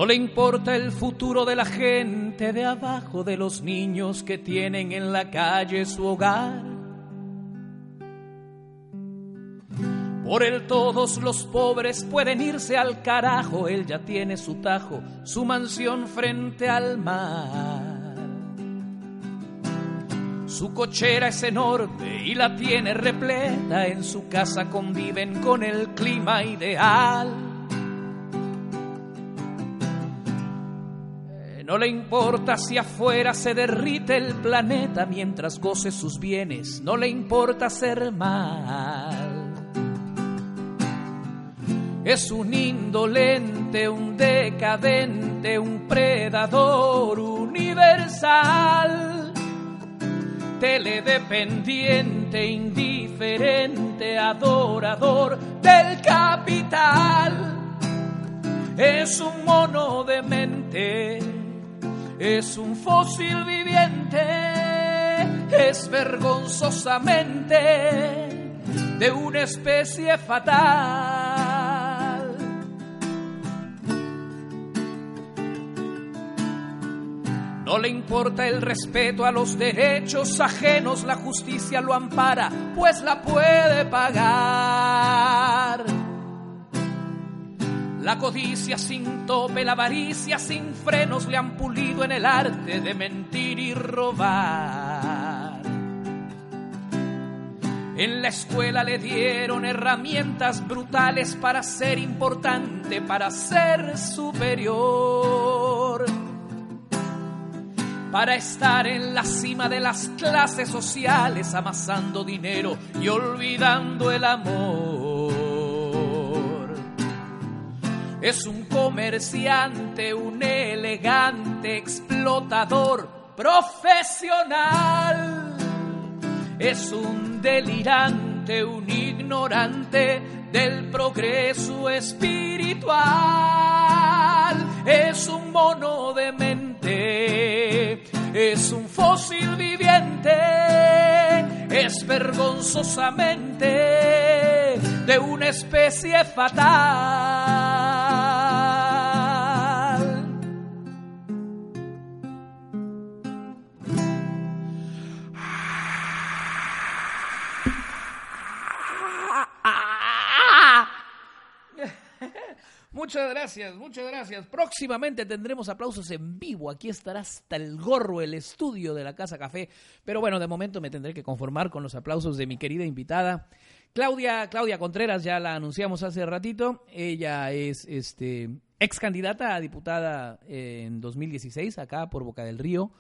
No 0.05 0.09
le 0.09 0.17
importa 0.17 0.77
el 0.77 0.93
futuro 0.93 1.47
de 1.47 1.57
la 1.57 1.65
gente 1.65 2.53
de 2.53 2.63
abajo, 2.63 3.25
de 3.25 3.39
los 3.39 3.63
niños 3.63 4.23
que 4.23 4.37
tienen 4.37 4.93
en 4.93 5.15
la 5.15 5.31
calle 5.31 5.87
su 5.87 6.05
hogar. 6.05 6.63
Por 10.23 10.43
él 10.43 10.67
todos 10.67 11.23
los 11.23 11.45
pobres 11.45 12.05
pueden 12.05 12.43
irse 12.43 12.77
al 12.77 13.01
carajo, 13.01 13.67
él 13.67 13.87
ya 13.87 14.01
tiene 14.01 14.37
su 14.37 14.57
tajo, 14.57 15.03
su 15.23 15.47
mansión 15.47 16.07
frente 16.07 16.69
al 16.69 16.99
mar. 16.99 18.19
Su 20.45 20.75
cochera 20.75 21.29
es 21.29 21.43
enorme 21.45 22.27
y 22.27 22.35
la 22.35 22.55
tiene 22.57 22.93
repleta, 22.93 23.87
en 23.87 24.05
su 24.05 24.29
casa 24.29 24.69
conviven 24.69 25.41
con 25.41 25.63
el 25.63 25.95
clima 25.95 26.45
ideal. 26.45 27.54
No 31.65 31.79
le 31.79 31.89
importa 31.89 32.59
si 32.59 32.77
afuera 32.77 33.33
se 33.33 33.55
derrite 33.55 34.19
el 34.19 34.35
planeta 34.35 35.07
mientras 35.07 35.59
goce 35.59 35.91
sus 35.91 36.19
bienes, 36.19 36.83
no 36.83 36.95
le 36.95 37.09
importa 37.09 37.71
ser 37.71 38.13
mal. 38.13 39.55
Es 42.05 42.31
un 42.31 42.53
indolente, 42.53 43.89
un 43.89 44.15
decadente, 44.15 45.59
un 45.59 45.89
predador 45.89 47.19
universal. 47.19 47.73
Teledependiente, 50.61 52.47
indiferente, 52.47 54.19
adorador 54.19 55.39
del 55.63 56.03
capital. 56.03 57.55
Es 58.77 59.19
un 59.21 59.47
mono 59.47 60.05
de 60.05 60.21
mente, 60.21 61.34
es 62.25 62.57
un 62.57 62.75
fósil 62.75 63.45
viviente, 63.45 64.19
es 65.69 65.91
vergonzosamente 65.91 67.59
de 68.99 69.13
una 69.13 69.43
especie 69.43 70.17
fatal. 70.17 70.65
No 77.67 77.79
le 77.79 77.89
importa 77.89 78.49
el 78.49 78.63
respeto 78.63 79.27
a 79.27 79.31
los 79.31 79.59
derechos 79.59 80.41
ajenos, 80.41 81.05
la 81.05 81.17
justicia 81.17 81.83
lo 81.83 81.93
ampara, 81.93 82.51
pues 82.75 83.03
la 83.03 83.21
puede 83.21 83.85
pagar. 83.85 85.85
La 88.05 88.19
codicia 88.19 88.77
sin 88.77 89.25
tope, 89.25 89.65
la 89.65 89.73
avaricia 89.73 90.39
sin 90.39 90.75
frenos 90.75 91.27
le 91.27 91.39
han 91.39 91.57
pulido 91.57 92.05
en 92.05 92.13
el 92.13 92.27
arte 92.27 92.83
de 92.83 92.93
mentir 92.93 93.59
y 93.59 93.73
robar. 93.73 95.63
En 97.97 98.21
la 98.21 98.29
escuela 98.29 98.85
le 98.85 98.99
dieron 98.99 99.65
herramientas 99.65 100.69
brutales 100.69 101.35
para 101.37 101.63
ser 101.63 101.99
importante, 101.99 103.01
para 103.01 103.31
ser 103.31 103.97
superior 103.97 106.05
para 108.15 108.37
estar 108.37 108.87
en 108.87 109.13
la 109.13 109.25
cima 109.25 109.69
de 109.69 109.81
las 109.81 110.09
clases 110.17 110.69
sociales, 110.69 111.53
amasando 111.53 112.23
dinero 112.23 112.79
y 113.01 113.09
olvidando 113.09 114.13
el 114.13 114.23
amor. 114.23 115.14
Es 118.25 118.47
un 118.47 118.65
comerciante, 118.65 120.13
un 120.15 120.43
elegante 120.43 121.77
explotador 121.77 123.07
profesional. 123.37 125.55
Es 126.59 126.91
un 126.91 127.43
delirante, 127.43 128.65
un 128.65 128.89
ignorante 128.89 130.23
del 130.51 130.91
progreso 130.91 131.91
espiritual. 131.91 132.97
Es 134.87 135.29
un 135.29 135.53
mono 135.53 136.15
de 136.15 136.33
mente, 136.33 138.05
es 138.33 138.73
un 138.73 138.89
fósil 138.89 139.55
viviente, 139.57 140.33
es 141.69 142.07
vergonzosamente 142.07 144.81
de 145.05 145.19
una 145.19 145.51
especie 145.51 146.25
fatal. 146.25 148.04
Muchas 163.05 163.29
gracias, 163.29 163.77
muchas 163.77 164.07
gracias. 164.07 164.47
Próximamente 164.47 165.27
tendremos 165.27 165.69
aplausos 165.69 166.11
en 166.11 166.39
vivo. 166.39 166.71
Aquí 166.71 166.89
estará 166.89 167.21
hasta 167.21 167.57
el 167.57 167.77
gorro 167.77 168.23
el 168.23 168.33
estudio 168.33 168.95
de 168.95 169.05
la 169.05 169.15
Casa 169.15 169.37
Café. 169.37 169.69
Pero 170.07 170.21
bueno, 170.21 170.41
de 170.41 170.47
momento 170.47 170.81
me 170.81 170.89
tendré 170.89 171.13
que 171.13 171.23
conformar 171.23 171.69
con 171.69 171.83
los 171.83 171.95
aplausos 171.95 172.39
de 172.39 172.47
mi 172.47 172.57
querida 172.57 172.83
invitada. 172.87 173.51
Claudia, 173.93 174.49
Claudia 174.49 174.79
Contreras, 174.79 175.23
ya 175.23 175.39
la 175.39 175.55
anunciamos 175.55 176.03
hace 176.03 176.25
ratito. 176.25 176.83
Ella 176.91 177.53
es 177.53 177.85
este, 177.85 178.49
ex 178.81 178.99
candidata 178.99 179.55
a 179.55 179.61
diputada 179.61 180.41
en 180.47 181.03
2016 181.03 181.77
acá 181.77 182.09
por 182.09 182.25
Boca 182.25 182.43
del 182.43 182.59
Río 182.59 182.91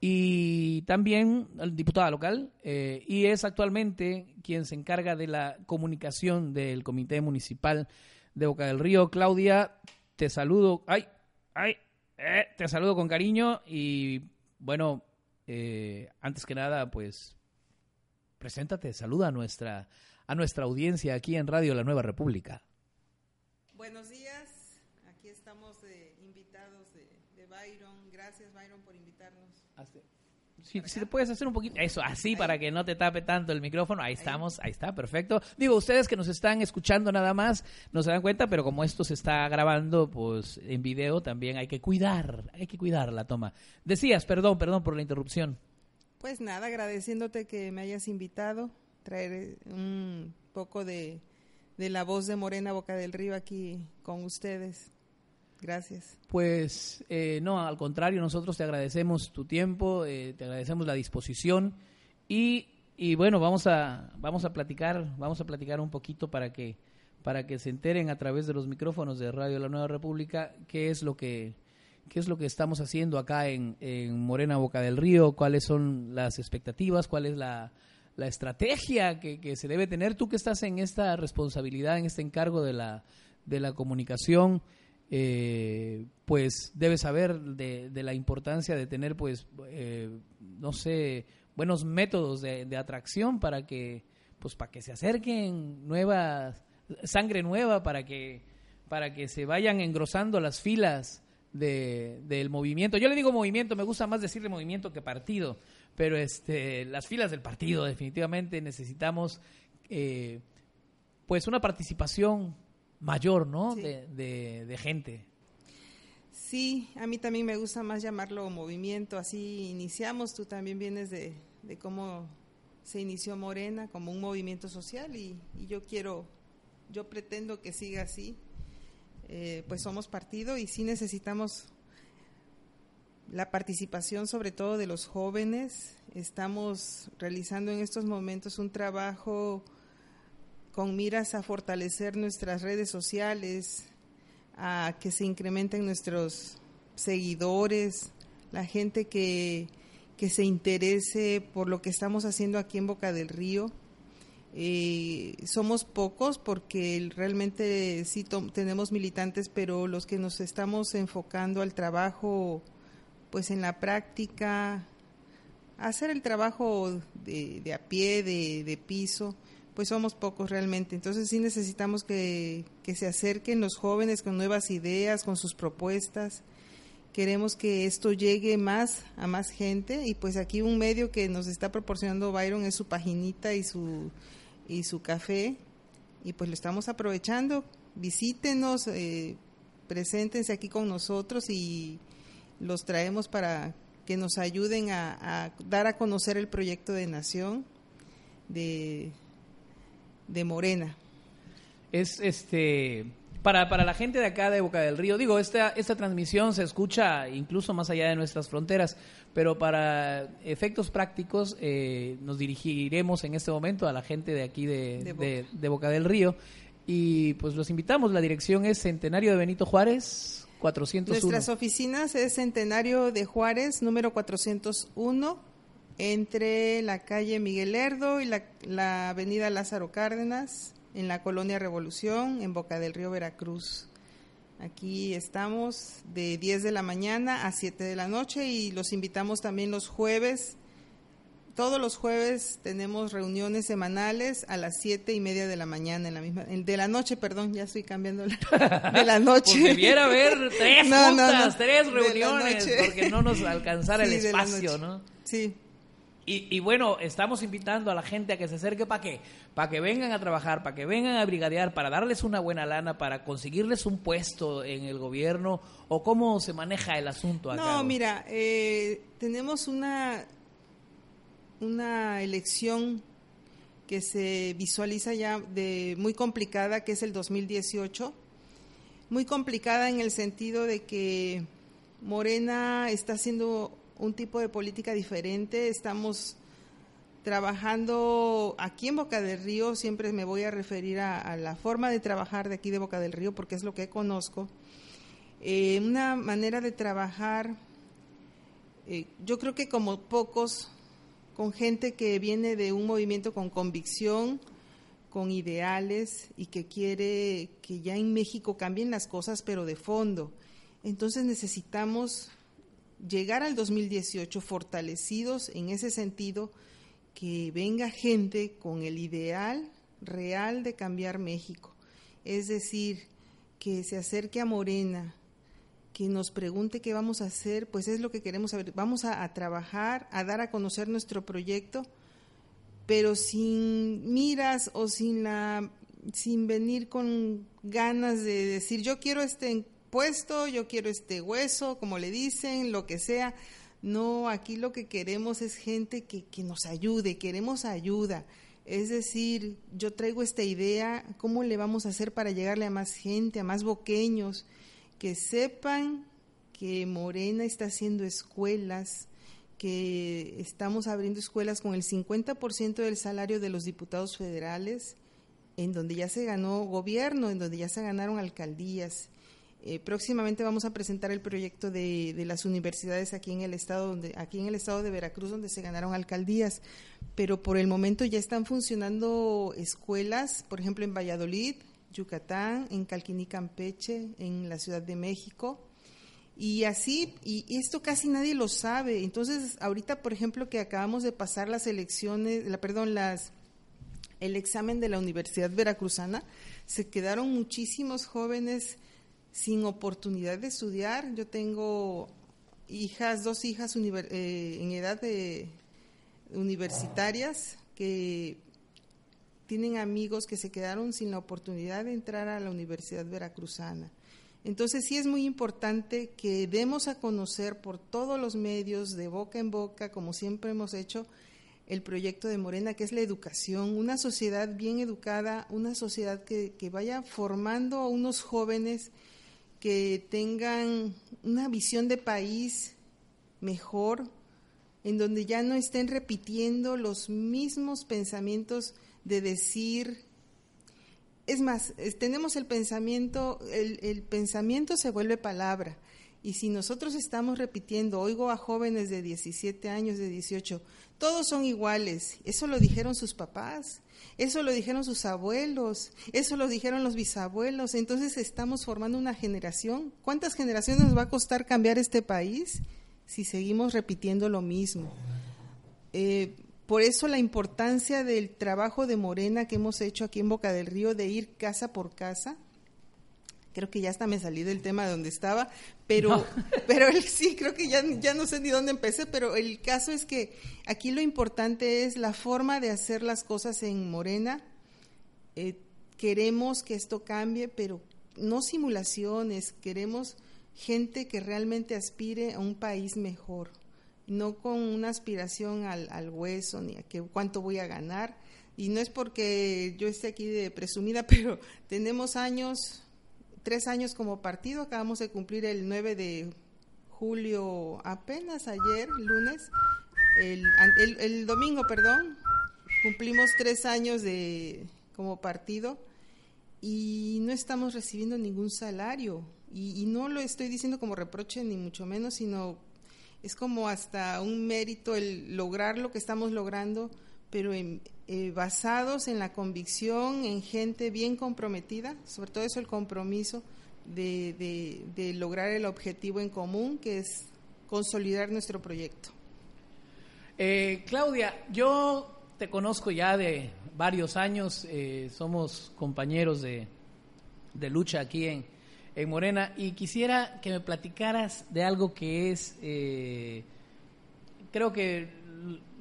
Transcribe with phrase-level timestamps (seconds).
[0.00, 6.82] y también diputada local eh, y es actualmente quien se encarga de la comunicación del
[6.82, 7.86] Comité Municipal
[8.36, 9.10] de Boca del Río.
[9.10, 9.72] Claudia,
[10.14, 10.84] te saludo.
[10.86, 11.08] Ay,
[11.54, 11.76] ay,
[12.18, 14.22] eh, te saludo con cariño y
[14.60, 15.02] bueno,
[15.48, 17.34] eh, antes que nada, pues
[18.38, 19.88] preséntate, saluda a nuestra
[20.28, 22.62] a nuestra audiencia aquí en Radio La Nueva República.
[23.74, 28.10] Buenos días, aquí estamos de invitados de, de Byron.
[28.10, 29.50] Gracias Byron por invitarnos.
[30.66, 33.52] Si, si, te puedes hacer un poquito, eso, así para que no te tape tanto
[33.52, 35.40] el micrófono, ahí estamos, ahí está, perfecto.
[35.56, 39.04] Digo, ustedes que nos están escuchando nada más, no se dan cuenta, pero como esto
[39.04, 43.52] se está grabando, pues en video también hay que cuidar, hay que cuidar la toma.
[43.84, 45.56] Decías, perdón, perdón por la interrupción.
[46.18, 48.70] Pues nada, agradeciéndote que me hayas invitado,
[49.04, 51.20] traer un poco de,
[51.76, 54.90] de la voz de Morena Boca del Río aquí con ustedes.
[55.60, 56.18] Gracias.
[56.28, 61.74] Pues eh, no, al contrario, nosotros te agradecemos tu tiempo, eh, te agradecemos la disposición
[62.28, 66.76] y, y, bueno, vamos a vamos a platicar, vamos a platicar un poquito para que
[67.22, 70.90] para que se enteren a través de los micrófonos de Radio La Nueva República qué
[70.90, 71.54] es lo que
[72.08, 76.14] qué es lo que estamos haciendo acá en, en Morena Boca del Río, cuáles son
[76.14, 77.72] las expectativas, cuál es la,
[78.14, 82.22] la estrategia que, que se debe tener tú que estás en esta responsabilidad, en este
[82.22, 83.04] encargo de la
[83.44, 84.62] de la comunicación
[85.10, 91.84] eh, pues debe saber de, de, la importancia de tener pues eh, no sé buenos
[91.84, 94.04] métodos de, atracción para que
[94.40, 96.64] pues para que se acerquen nuevas
[97.04, 98.42] sangre nueva para que
[98.88, 102.98] para que se vayan engrosando las filas de, del movimiento.
[102.98, 105.58] Yo le digo movimiento me gusta más decirle movimiento que partido
[105.94, 109.40] pero este las filas del partido definitivamente necesitamos
[109.88, 110.40] eh,
[111.26, 112.56] pues una participación
[113.06, 113.74] mayor, ¿no?
[113.74, 113.82] Sí.
[113.82, 115.24] De, de, de, gente.
[116.32, 121.34] Sí, a mí también me gusta más llamarlo movimiento, así iniciamos, tú también vienes de,
[121.62, 122.28] de cómo
[122.82, 126.26] se inició Morena como un movimiento social y, y, yo quiero
[126.90, 128.36] yo pretendo que siga así.
[129.28, 131.66] Eh, pues somos partido y sí necesitamos
[133.32, 135.96] la participación sobre todo de los jóvenes.
[136.14, 139.64] Estamos realizando en estos momentos un trabajo
[140.76, 143.86] con miras a fortalecer nuestras redes sociales,
[144.58, 146.58] a que se incrementen nuestros
[146.96, 148.10] seguidores,
[148.52, 149.68] la gente que,
[150.18, 153.72] que se interese por lo que estamos haciendo aquí en Boca del Río.
[154.52, 161.72] Eh, somos pocos porque realmente sí tenemos militantes, pero los que nos estamos enfocando al
[161.72, 162.60] trabajo,
[163.30, 164.86] pues en la práctica,
[165.78, 169.34] hacer el trabajo de, de a pie, de, de, piso,
[169.76, 170.96] pues somos pocos realmente.
[170.96, 176.42] Entonces sí necesitamos que, que se acerquen los jóvenes con nuevas ideas, con sus propuestas.
[177.12, 181.46] Queremos que esto llegue más a más gente y pues aquí un medio que nos
[181.46, 184.10] está proporcionando Byron es su paginita y su
[184.66, 185.56] y su café
[186.24, 187.62] y pues lo estamos aprovechando.
[187.94, 189.36] Visítenos, eh,
[189.88, 192.00] preséntense aquí con nosotros y
[192.60, 193.74] los traemos para
[194.06, 197.64] que nos ayuden a, dar a conocer el proyecto de nación
[198.48, 199.12] de,
[200.28, 200.96] de Morena.
[201.92, 203.06] Es este
[203.46, 206.64] para, para la gente de acá de Boca del Río, digo, esta, esta transmisión se
[206.64, 208.96] escucha incluso más allá de nuestras fronteras,
[209.34, 214.66] pero para efectos prácticos eh, nos dirigiremos en este momento a la gente de aquí
[214.66, 215.90] de, de, Boca.
[215.90, 216.34] del Río
[216.88, 221.20] y pues los invitamos, la dirección es Centenario de Benito Juárez, 401.
[221.20, 225.38] Nuestras oficinas es Centenario de Juárez, número 401,
[225.98, 232.42] entre la calle Miguel Lerdo y la, la avenida Lázaro Cárdenas en la colonia Revolución,
[232.42, 233.88] en Boca del Río Veracruz.
[234.58, 239.40] Aquí estamos de 10 de la mañana a 7 de la noche y los invitamos
[239.40, 240.56] también los jueves.
[241.54, 246.14] Todos los jueves tenemos reuniones semanales a las siete y media de la mañana, en
[246.14, 249.52] la misma, de la noche, perdón, ya estoy cambiando de la noche.
[249.58, 255.00] Pues debiera haber tres juntas, tres reuniones, porque no nos alcanzara el espacio, ¿no?
[255.24, 255.54] Sí,
[256.28, 259.20] y, bueno, estamos invitando a la gente a que se acerque para qué?
[259.54, 262.98] Para que vengan a trabajar, para que vengan a brigadear, para darles una buena lana,
[262.98, 267.62] para conseguirles un puesto en el gobierno o cómo se maneja el asunto acá.
[267.62, 270.24] No, mira, eh, tenemos una,
[271.60, 273.04] una elección
[273.86, 278.12] que se visualiza ya de muy complicada, que es el 2018.
[279.10, 281.44] Muy complicada en el sentido de que
[282.02, 285.68] Morena está haciendo un tipo de política diferente.
[285.68, 286.36] Estamos
[287.22, 291.98] trabajando aquí en Boca del Río, siempre me voy a referir a, la forma de
[291.98, 294.48] trabajar de aquí de Boca del Río porque es lo que conozco.
[295.40, 297.56] Eh, una manera de trabajar,
[298.86, 300.70] eh, yo creo que como pocos,
[301.34, 304.40] con gente que viene de un movimiento con convicción,
[305.10, 310.30] con ideales y que quiere que ya en México cambien las cosas, pero de fondo.
[310.84, 312.30] Entonces necesitamos
[313.08, 316.50] llegar al 2018 fortalecidos en ese sentido,
[317.14, 319.70] que venga gente con el ideal
[320.02, 321.74] real de cambiar México.
[322.24, 323.04] Es decir,
[323.58, 325.14] que se acerque a Morena,
[325.92, 328.72] que nos pregunte qué vamos a hacer, pues es lo que queremos saber.
[328.74, 331.86] Vamos a, trabajar, a dar a conocer nuestro proyecto,
[332.84, 335.70] pero sin miras o sin la
[336.12, 339.64] sin venir con ganas de decir yo quiero este
[340.52, 343.34] yo quiero este hueso, como le dicen, lo que sea.
[343.82, 348.24] No, aquí lo que queremos es gente que, que nos ayude, queremos ayuda.
[348.64, 352.92] Es decir, yo traigo esta idea, ¿cómo le vamos a hacer para llegarle a más
[352.92, 354.44] gente, a más boqueños,
[354.98, 356.04] que sepan
[356.52, 359.08] que Morena está haciendo escuelas,
[359.56, 364.96] que estamos abriendo escuelas con el 50% del salario de los diputados federales,
[365.56, 369.08] en donde ya se ganó gobierno, en donde ya se ganaron alcaldías,
[369.62, 374.12] eh, próximamente vamos a presentar el proyecto de, las universidades aquí en el estado donde
[374.16, 376.62] aquí en el estado de Veracruz donde se ganaron alcaldías,
[377.14, 381.56] pero por el momento ya están funcionando escuelas, por ejemplo en Valladolid,
[381.92, 385.66] Yucatán, en Calquiní, Campeche, en la Ciudad de México.
[386.36, 389.02] Y así, y esto casi nadie lo sabe.
[389.02, 393.32] Entonces, ahorita, por ejemplo, que acabamos de pasar las elecciones, la, perdón, las,
[394.20, 396.22] el examen de la Universidad Veracruzana,
[396.66, 398.76] se quedaron muchísimos jóvenes
[399.36, 401.14] sin oportunidad de estudiar.
[401.14, 402.08] Yo tengo
[402.68, 405.50] hijas, dos hijas eh, en edad de
[406.30, 408.38] universitarias que
[409.46, 413.90] tienen amigos que se quedaron sin la oportunidad de entrar a la Universidad Veracruzana.
[414.42, 419.38] Entonces sí es muy importante que demos a conocer por todos los medios, de boca
[419.38, 421.06] en boca, como siempre hemos hecho,
[421.66, 426.54] el proyecto de Morena, que es la educación, una sociedad bien educada, una sociedad que,
[426.56, 428.92] que vaya formando a unos jóvenes
[429.66, 430.94] que tengan
[431.24, 432.76] una visión de país
[433.40, 434.08] mejor,
[434.84, 440.04] en donde ya no estén repitiendo los mismos pensamientos de decir,
[441.26, 445.76] es más, tenemos el pensamiento, el, el, pensamiento se vuelve palabra.
[446.26, 450.60] Y si nosotros estamos repitiendo, oigo a jóvenes de 17 años, de 18,
[450.98, 453.80] todos son iguales, eso lo dijeron sus papás,
[454.18, 459.92] eso lo dijeron sus abuelos, eso lo dijeron los bisabuelos, entonces estamos formando una generación.
[460.02, 462.60] ¿Cuántas generaciones nos va a costar cambiar este país?
[463.06, 464.92] si seguimos repitiendo lo mismo.
[465.92, 466.34] Eh,
[466.66, 470.66] por eso la importancia del trabajo de Morena que hemos hecho aquí en Boca del
[470.66, 472.36] Río, de ir casa por casa.
[473.56, 475.48] Creo que ya hasta me salí del tema de donde estaba,
[475.86, 476.26] pero,
[476.66, 480.04] pero sí, creo que ya, ya no sé ni dónde empecé, pero el caso es
[480.04, 480.36] que
[480.66, 484.44] aquí lo importante es la forma de hacer las cosas en Morena.
[485.36, 485.56] Eh,
[485.96, 487.80] queremos que esto cambie, pero
[488.18, 490.18] no simulaciones, queremos
[490.54, 493.52] gente que realmente aspire a un país mejor,
[494.06, 498.18] no con una aspiración al, al hueso ni a que cuánto voy a ganar.
[498.58, 501.38] Y no es porque yo esté aquí de presumida, pero
[501.68, 502.82] tenemos años,
[503.46, 506.34] tres años como partido, acabamos de cumplir el 9 de
[506.90, 509.50] julio, apenas ayer, lunes,
[510.20, 510.42] el,
[510.80, 512.18] el, el domingo, perdón,
[512.82, 514.66] cumplimos tres años de
[514.96, 515.78] como partido
[516.60, 519.22] y no estamos recibiendo ningún salario.
[519.54, 522.58] Y, no lo estoy diciendo como reproche ni mucho menos, sino
[523.22, 526.90] es como hasta un mérito el lograr lo que estamos logrando,
[527.36, 533.42] pero eh, basados en la convicción, en gente bien comprometida, sobre todo eso el compromiso
[533.84, 537.26] de, de, lograr el objetivo en común, que es
[537.68, 539.10] consolidar nuestro proyecto.
[540.38, 546.66] Eh, Claudia, yo te conozco ya de varios años, eh, somos compañeros de,
[547.52, 548.46] de lucha aquí en,
[548.94, 552.56] en Morena y quisiera que me platicaras de algo que es,
[554.52, 555.25] creo que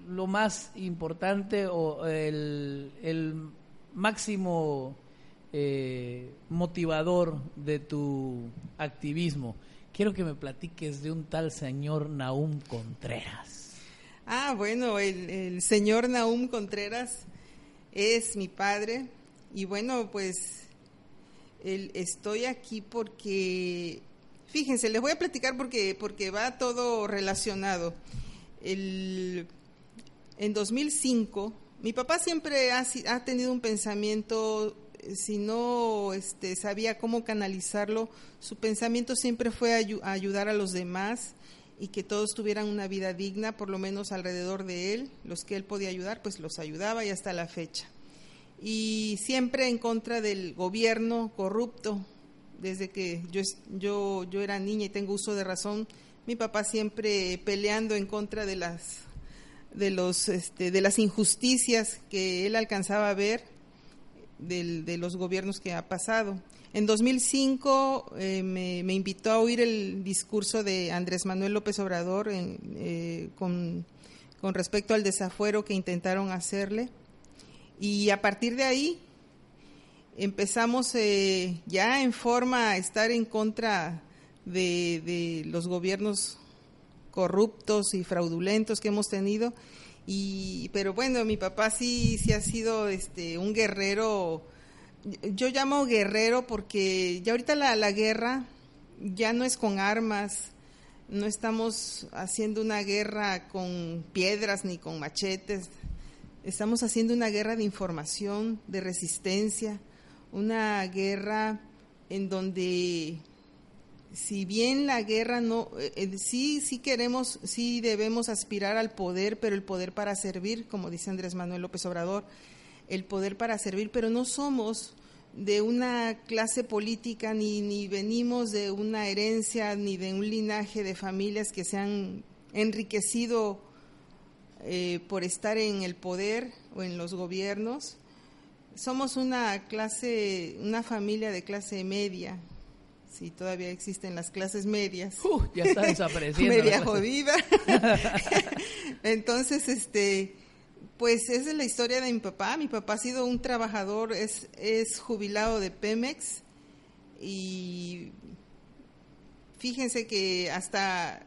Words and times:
lo 0.07 0.27
más 0.27 0.71
importante 0.75 1.67
o 1.67 2.05
el, 2.05 3.49
máximo 3.93 4.95
eh, 5.53 6.29
motivador 6.49 7.41
de 7.55 7.79
tu 7.79 8.49
activismo. 8.77 9.55
Quiero 9.93 10.13
que 10.13 10.25
me 10.25 10.35
platiques 10.35 11.01
de 11.01 11.11
un 11.11 11.23
tal 11.23 11.51
señor 11.51 12.09
Naum 12.09 12.59
Contreras. 12.59 13.71
Ah, 14.25 14.53
bueno, 14.57 14.99
el, 14.99 15.29
el 15.29 15.61
señor 15.61 16.09
Naum 16.09 16.47
Contreras 16.47 17.25
es 17.93 18.35
mi 18.35 18.49
padre 18.49 19.07
y 19.53 19.63
bueno, 19.63 20.09
pues 20.11 20.65
estoy 21.65 22.45
aquí 22.45 22.81
porque, 22.81 24.01
fíjense, 24.47 24.89
les 24.89 25.01
voy 25.01 25.11
a 25.11 25.19
platicar 25.19 25.57
porque, 25.57 25.95
porque 25.99 26.29
va 26.29 26.57
todo 26.57 27.07
relacionado. 27.07 27.93
El, 28.61 29.47
en 30.37 30.53
2005, 30.53 31.53
mi 31.81 31.93
papá 31.93 32.19
siempre 32.19 32.71
ha, 32.71 32.85
tenido 33.25 33.51
un 33.51 33.61
pensamiento, 33.61 34.75
eh, 34.99 35.15
si 35.15 35.37
no 35.37 36.13
este, 36.13 36.55
sabía 36.55 36.97
cómo 36.97 37.23
canalizarlo, 37.23 38.09
su 38.39 38.55
pensamiento 38.55 39.15
siempre 39.15 39.51
fue 39.51 39.73
ayudar 39.73 40.49
a 40.49 40.53
los 40.53 40.71
demás 40.71 41.35
y 41.79 41.89
que 41.89 42.03
todos 42.03 42.33
tuvieran 42.33 42.67
una 42.67 42.87
vida 42.87 43.13
digna, 43.13 43.57
por 43.57 43.69
lo 43.69 43.77
menos 43.77 44.11
alrededor 44.11 44.65
de 44.65 44.93
él, 44.93 45.09
los 45.23 45.43
que 45.43 45.55
él 45.55 45.63
podía 45.63 45.89
ayudar, 45.89 46.21
pues 46.21 46.39
los 46.39 46.59
ayudaba 46.59 47.03
y 47.05 47.09
hasta 47.09 47.33
la 47.33 47.47
fecha 47.47 47.87
y 48.61 49.19
siempre 49.21 49.67
en 49.67 49.77
contra 49.77 50.21
del 50.21 50.53
gobierno 50.53 51.31
corrupto. 51.35 51.99
Desde 52.59 52.89
que 52.89 53.21
yo 53.29 54.25
era 54.31 54.59
niña 54.59 54.85
y 54.85 54.89
tengo 54.89 55.13
uso 55.13 55.35
de 55.35 55.43
razón, 55.43 55.87
mi 56.25 56.35
papá 56.35 56.63
siempre 56.63 57.39
peleando 57.43 57.95
en 57.95 58.05
contra 58.05 58.45
de 58.45 58.55
las, 58.55 58.99
de 59.73 59.91
los, 59.91 60.29
este, 60.29 60.71
de 60.71 60.81
las 60.81 60.99
injusticias 60.99 61.99
que 62.09 62.47
él 62.47 62.55
alcanzaba 62.55 63.09
a 63.09 63.13
ver 63.13 63.43
de 64.37 64.97
los 64.97 65.15
gobiernos 65.15 65.59
que 65.59 65.73
ha 65.73 65.87
pasado. 65.87 66.39
En 66.73 66.85
2005 66.85 68.13
eh, 68.17 68.43
me, 68.43 68.83
me, 68.83 68.93
invitó 68.93 69.31
a 69.31 69.39
oír 69.39 69.61
el 69.61 70.03
discurso 70.03 70.61
de 70.61 70.91
Andrés 70.91 71.25
Manuel 71.25 71.53
López 71.53 71.79
Obrador 71.79 72.27
eh, 72.29 73.29
con, 73.35 73.85
con 74.41 74.53
respecto 74.53 74.93
al 74.93 75.01
desafuero 75.01 75.63
que 75.63 75.73
intentaron 75.73 76.31
hacerle 76.31 76.89
y 77.79 78.09
a 78.09 78.21
partir 78.21 78.57
de 78.57 78.63
ahí 78.63 78.99
empezamos 80.17 80.93
eh, 80.95 81.61
ya 81.65 82.03
en 82.03 82.13
forma 82.13 82.71
a 82.71 82.77
estar 82.77 83.09
en 83.11 83.25
contra 83.25 84.01
de, 84.45 85.43
los 85.45 85.67
gobiernos 85.67 86.37
corruptos 87.15 87.95
y 87.95 88.03
fraudulentos 88.03 88.79
que 88.79 88.89
hemos 88.89 89.07
tenido. 89.07 89.53
Y, 90.05 90.69
pero 90.73 90.93
bueno, 90.93 91.25
mi 91.25 91.37
papá 91.37 91.71
sí, 91.71 92.19
sí 92.19 92.33
ha 92.33 92.41
sido 92.41 92.89
este, 92.89 93.39
un 93.39 93.53
guerrero, 93.53 94.43
yo 95.33 95.47
llamo 95.47 95.85
guerrero 95.85 96.45
porque 96.45 97.21
ya 97.23 97.33
ahorita 97.33 97.55
la, 97.55 97.75
la 97.75 97.91
guerra 97.91 98.45
ya 98.99 99.33
no 99.33 99.43
es 99.45 99.57
con 99.57 99.79
armas, 99.79 100.51
no 101.09 101.25
estamos 101.25 102.07
haciendo 102.11 102.61
una 102.61 102.83
guerra 102.83 103.47
con 103.47 104.05
piedras 104.13 104.63
ni 104.63 104.77
con 104.77 104.99
machetes, 104.99 105.69
Estamos 106.45 106.83
haciendo 106.83 107.15
una 107.15 107.29
guerra 107.29 107.55
de 107.55 107.63
información, 107.63 108.61
de 108.67 108.79
resistencia, 108.79 109.79
una 110.31 110.85
guerra 110.85 111.59
en 112.07 112.29
donde 112.29 113.17
si 114.15 114.45
bien 114.45 114.87
la 114.87 115.01
guerra 115.01 115.41
no 115.41 115.69
eh, 115.79 115.91
eh, 115.95 116.17
sí 116.17 116.61
sí 116.61 116.79
queremos 116.79 117.39
sí 117.43 117.81
debemos 117.81 118.29
aspirar 118.29 118.77
al 118.77 118.91
poder 118.91 119.39
pero 119.39 119.55
el 119.55 119.63
poder 119.63 119.91
para 119.91 120.15
servir 120.15 120.67
como 120.67 120.89
dice 120.89 121.09
Andrés 121.09 121.35
Manuel 121.35 121.61
López 121.61 121.85
Obrador 121.85 122.23
el 122.87 123.03
poder 123.03 123.37
para 123.37 123.57
servir 123.57 123.91
pero 123.91 124.09
no 124.09 124.25
somos 124.25 124.93
de 125.33 125.61
una 125.61 126.19
clase 126.27 126.63
política 126.63 127.33
ni 127.33 127.61
ni 127.61 127.87
venimos 127.87 128.51
de 128.51 128.71
una 128.71 129.07
herencia 129.07 129.75
ni 129.75 129.97
de 129.97 130.13
un 130.13 130.29
linaje 130.29 130.83
de 130.83 130.95
familias 130.95 131.51
que 131.53 131.65
se 131.65 131.77
han 131.77 132.23
enriquecido 132.53 133.59
eh, 134.67 134.99
por 135.07 135.23
estar 135.23 135.59
en 135.59 135.83
el 135.83 135.95
poder 135.95 136.51
o 136.73 136.81
en 136.81 136.97
los 136.97 137.13
gobiernos. 137.13 137.97
Somos 138.73 139.15
una 139.15 139.67
clase, 139.67 140.57
una 140.59 140.81
familia 140.81 141.29
de 141.31 141.43
clase 141.43 141.83
media, 141.83 142.39
si 143.17 143.31
todavía 143.31 143.69
existen 143.69 144.15
las 144.15 144.29
clases 144.29 144.65
medias. 144.65 145.15
Uh, 145.23 145.47
ya 145.53 145.63
está 145.63 145.81
desapareciendo. 145.85 146.53
media 146.53 146.83
jodida. 146.83 147.33
Entonces, 149.03 149.69
este, 149.69 150.35
pues 150.97 151.29
esa 151.29 151.51
es 151.51 151.55
la 151.55 151.63
historia 151.63 152.01
de 152.01 152.11
mi 152.11 152.19
papá. 152.19 152.57
Mi 152.57 152.67
papá 152.67 152.93
ha 152.93 152.97
sido 152.97 153.25
un 153.25 153.41
trabajador, 153.41 154.13
es, 154.13 154.47
es 154.57 154.99
jubilado 154.99 155.59
de 155.59 155.71
Pemex 155.71 156.43
y 157.21 158.11
fíjense 159.57 160.07
que 160.07 160.51
hasta 160.51 161.25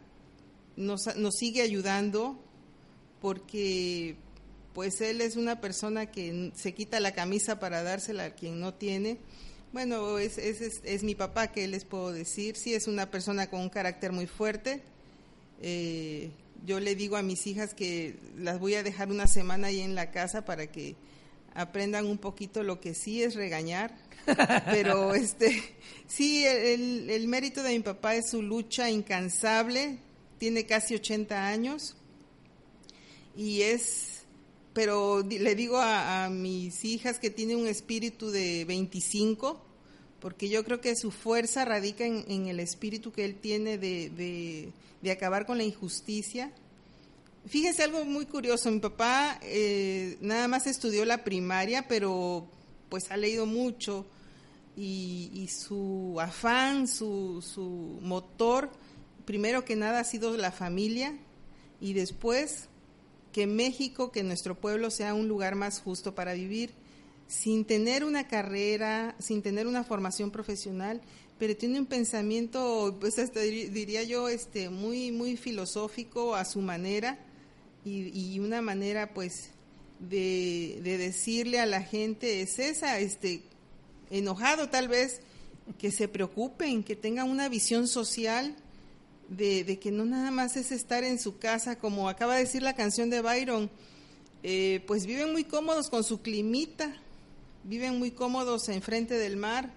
nos, 0.77 1.17
nos 1.17 1.35
sigue 1.37 1.63
ayudando 1.63 2.39
porque 3.21 4.17
pues 4.75 5.01
él 5.01 5.21
es 5.21 5.37
una 5.37 5.61
persona 5.61 6.07
que 6.07 6.53
se 6.55 6.73
quita 6.73 7.01
la 7.01 7.13
camisa 7.13 7.59
para 7.59 7.83
dársela 7.83 8.27
a 8.27 8.35
quien 8.35 8.61
no 8.61 8.75
tiene. 8.75 9.19
Bueno, 9.73 10.19
es, 10.19 10.39
es, 10.39 10.81
es, 10.83 11.03
mi 11.03 11.15
papá, 11.15 11.49
que 11.49 11.67
les 11.69 11.85
puedo 11.85 12.13
decir. 12.13 12.57
Sí, 12.57 12.75
es 12.75 12.87
una 12.89 13.11
persona 13.11 13.49
con 13.49 13.61
un 13.61 13.69
carácter 13.69 14.13
muy 14.13 14.27
fuerte. 14.27 14.83
Eh, 15.61 16.31
yo 16.65 16.81
le 16.81 16.95
digo 16.95 17.17
a 17.17 17.23
mis 17.23 17.47
hijas 17.47 17.75
que 17.75 18.17
las 18.37 18.59
voy 18.59 18.75
a 18.75 18.83
dejar 18.83 19.11
una 19.11 19.27
semana 19.27 19.69
ahí 19.69 19.81
en 19.81 19.95
la 19.95 20.11
casa 20.11 20.45
para 20.45 20.67
que 20.67 20.97
aprendan 21.55 22.07
un 22.07 22.19
poquito 22.19 22.63
lo 22.63 22.81
que 22.81 22.95
sí 22.95 23.23
es 23.23 23.35
regañar. 23.35 23.95
Pero 24.67 25.15
este, 25.15 25.63
sí, 26.07 26.45
el, 26.45 27.11
el 27.11 27.29
mérito 27.29 27.63
de 27.63 27.71
mi 27.71 27.81
papá 27.81 28.15
es 28.15 28.31
su 28.31 28.43
lucha 28.43 28.91
incansable. 28.91 29.99
Tiene 30.39 30.67
casi 30.67 30.95
80 30.95 31.49
años 31.49 31.97
y 33.39 33.63
es, 33.63 34.25
pero 34.79 35.25
le 35.29 35.57
digo 35.57 35.77
a, 35.81 36.29
mis 36.31 36.85
hijas 36.85 37.19
que 37.19 37.31
tiene 37.31 37.57
un 37.57 37.67
espíritu 37.67 38.31
de 38.31 38.65
25, 38.65 39.61
porque 40.21 40.49
yo 40.49 40.63
creo 40.65 40.81
que 40.81 40.95
su 40.95 41.11
fuerza 41.11 41.65
radica 41.65 42.07
en, 42.07 42.47
el 42.47 42.61
espíritu 42.61 43.11
que 43.11 43.25
él 43.25 43.35
tiene 43.35 43.77
de, 43.77 44.71
acabar 45.11 45.47
con 45.47 45.59
la 45.59 45.65
injusticia. 45.65 46.53
Fíjense 47.49 47.83
algo 47.83 48.05
muy 48.05 48.27
curioso, 48.27 48.71
mi 48.71 48.79
papá 48.79 49.41
eh, 49.43 50.17
nada 50.21 50.47
más 50.47 50.69
estudió 50.69 51.05
la 51.05 51.25
primaria, 51.25 51.89
pero 51.89 52.47
pues 52.89 53.11
ha 53.11 53.17
leído 53.17 53.47
mucho 53.47 54.07
y, 54.77 55.29
y 55.35 55.49
su 55.49 56.19
afán, 56.21 56.87
su, 56.87 57.43
su 57.43 57.99
motor, 58.01 58.71
primero 59.25 59.65
que 59.65 59.75
nada 59.75 59.99
ha 59.99 60.05
sido 60.05 60.37
la 60.37 60.53
familia 60.53 61.19
y 61.81 61.95
después 61.95 62.69
que 63.33 63.47
México, 63.47 64.11
que 64.11 64.23
nuestro 64.23 64.55
pueblo 64.55 64.91
sea 64.91 65.15
un 65.15 65.29
lugar 65.29 65.55
más 65.55 65.81
justo 65.81 66.15
para 66.15 66.35
vivir, 66.35 66.71
sin 67.27 67.65
tener 67.65 68.05
una 68.05 68.27
carrera, 68.27 69.15
sin 69.19 69.43
tener 69.43 69.67
una 69.67 69.85
formación 69.85 70.31
profesional, 70.31 71.01
pero 71.39 71.57
tiene 71.57 71.79
un 71.79 71.87
pensamiento, 71.87 72.97
pues 72.99 73.15
diría 73.35 74.03
yo, 74.03 74.29
este, 74.29 74.71
muy, 74.71 75.13
muy 75.13 75.37
filosófico 75.37 76.35
a 76.35 76.45
su 76.45 76.61
manera 76.61 77.19
y, 77.85 78.39
una 78.41 78.61
manera, 78.61 79.15
pues, 79.15 79.51
de, 80.01 80.81
de, 80.83 80.99
decirle 80.99 81.59
a 81.59 81.67
la 81.67 81.83
gente 81.83 82.43
es 82.43 82.59
esa, 82.59 82.99
este, 82.99 83.43
enojado 84.11 84.69
tal 84.69 84.89
vez, 84.89 85.21
que 85.79 85.91
se 85.91 86.09
preocupen, 86.09 86.83
que 86.83 86.97
tengan 86.97 87.31
una 87.31 87.49
visión 87.49 87.89
social 87.89 88.57
de, 89.29 89.79
que 89.79 89.91
no 89.91 90.05
nada 90.05 90.31
más 90.31 90.57
es 90.57 90.73
estar 90.73 91.05
en 91.05 91.19
su 91.19 91.39
casa, 91.39 91.79
como 91.79 92.09
acaba 92.09 92.37
de 92.37 92.45
decir 92.45 92.63
la 92.63 92.75
canción 92.75 93.11
de 93.11 93.21
Byron, 93.21 93.71
eh, 94.43 94.83
pues 94.87 95.07
viven 95.07 95.33
muy 95.33 95.45
cómodos 95.45 95.91
con 95.91 96.05
su 96.05 96.23
climita, 96.23 96.95
viven 97.65 97.99
muy 97.99 98.11
cómodos 98.11 98.69
enfrente 98.69 99.15
del 99.15 99.37
mar, 99.37 99.73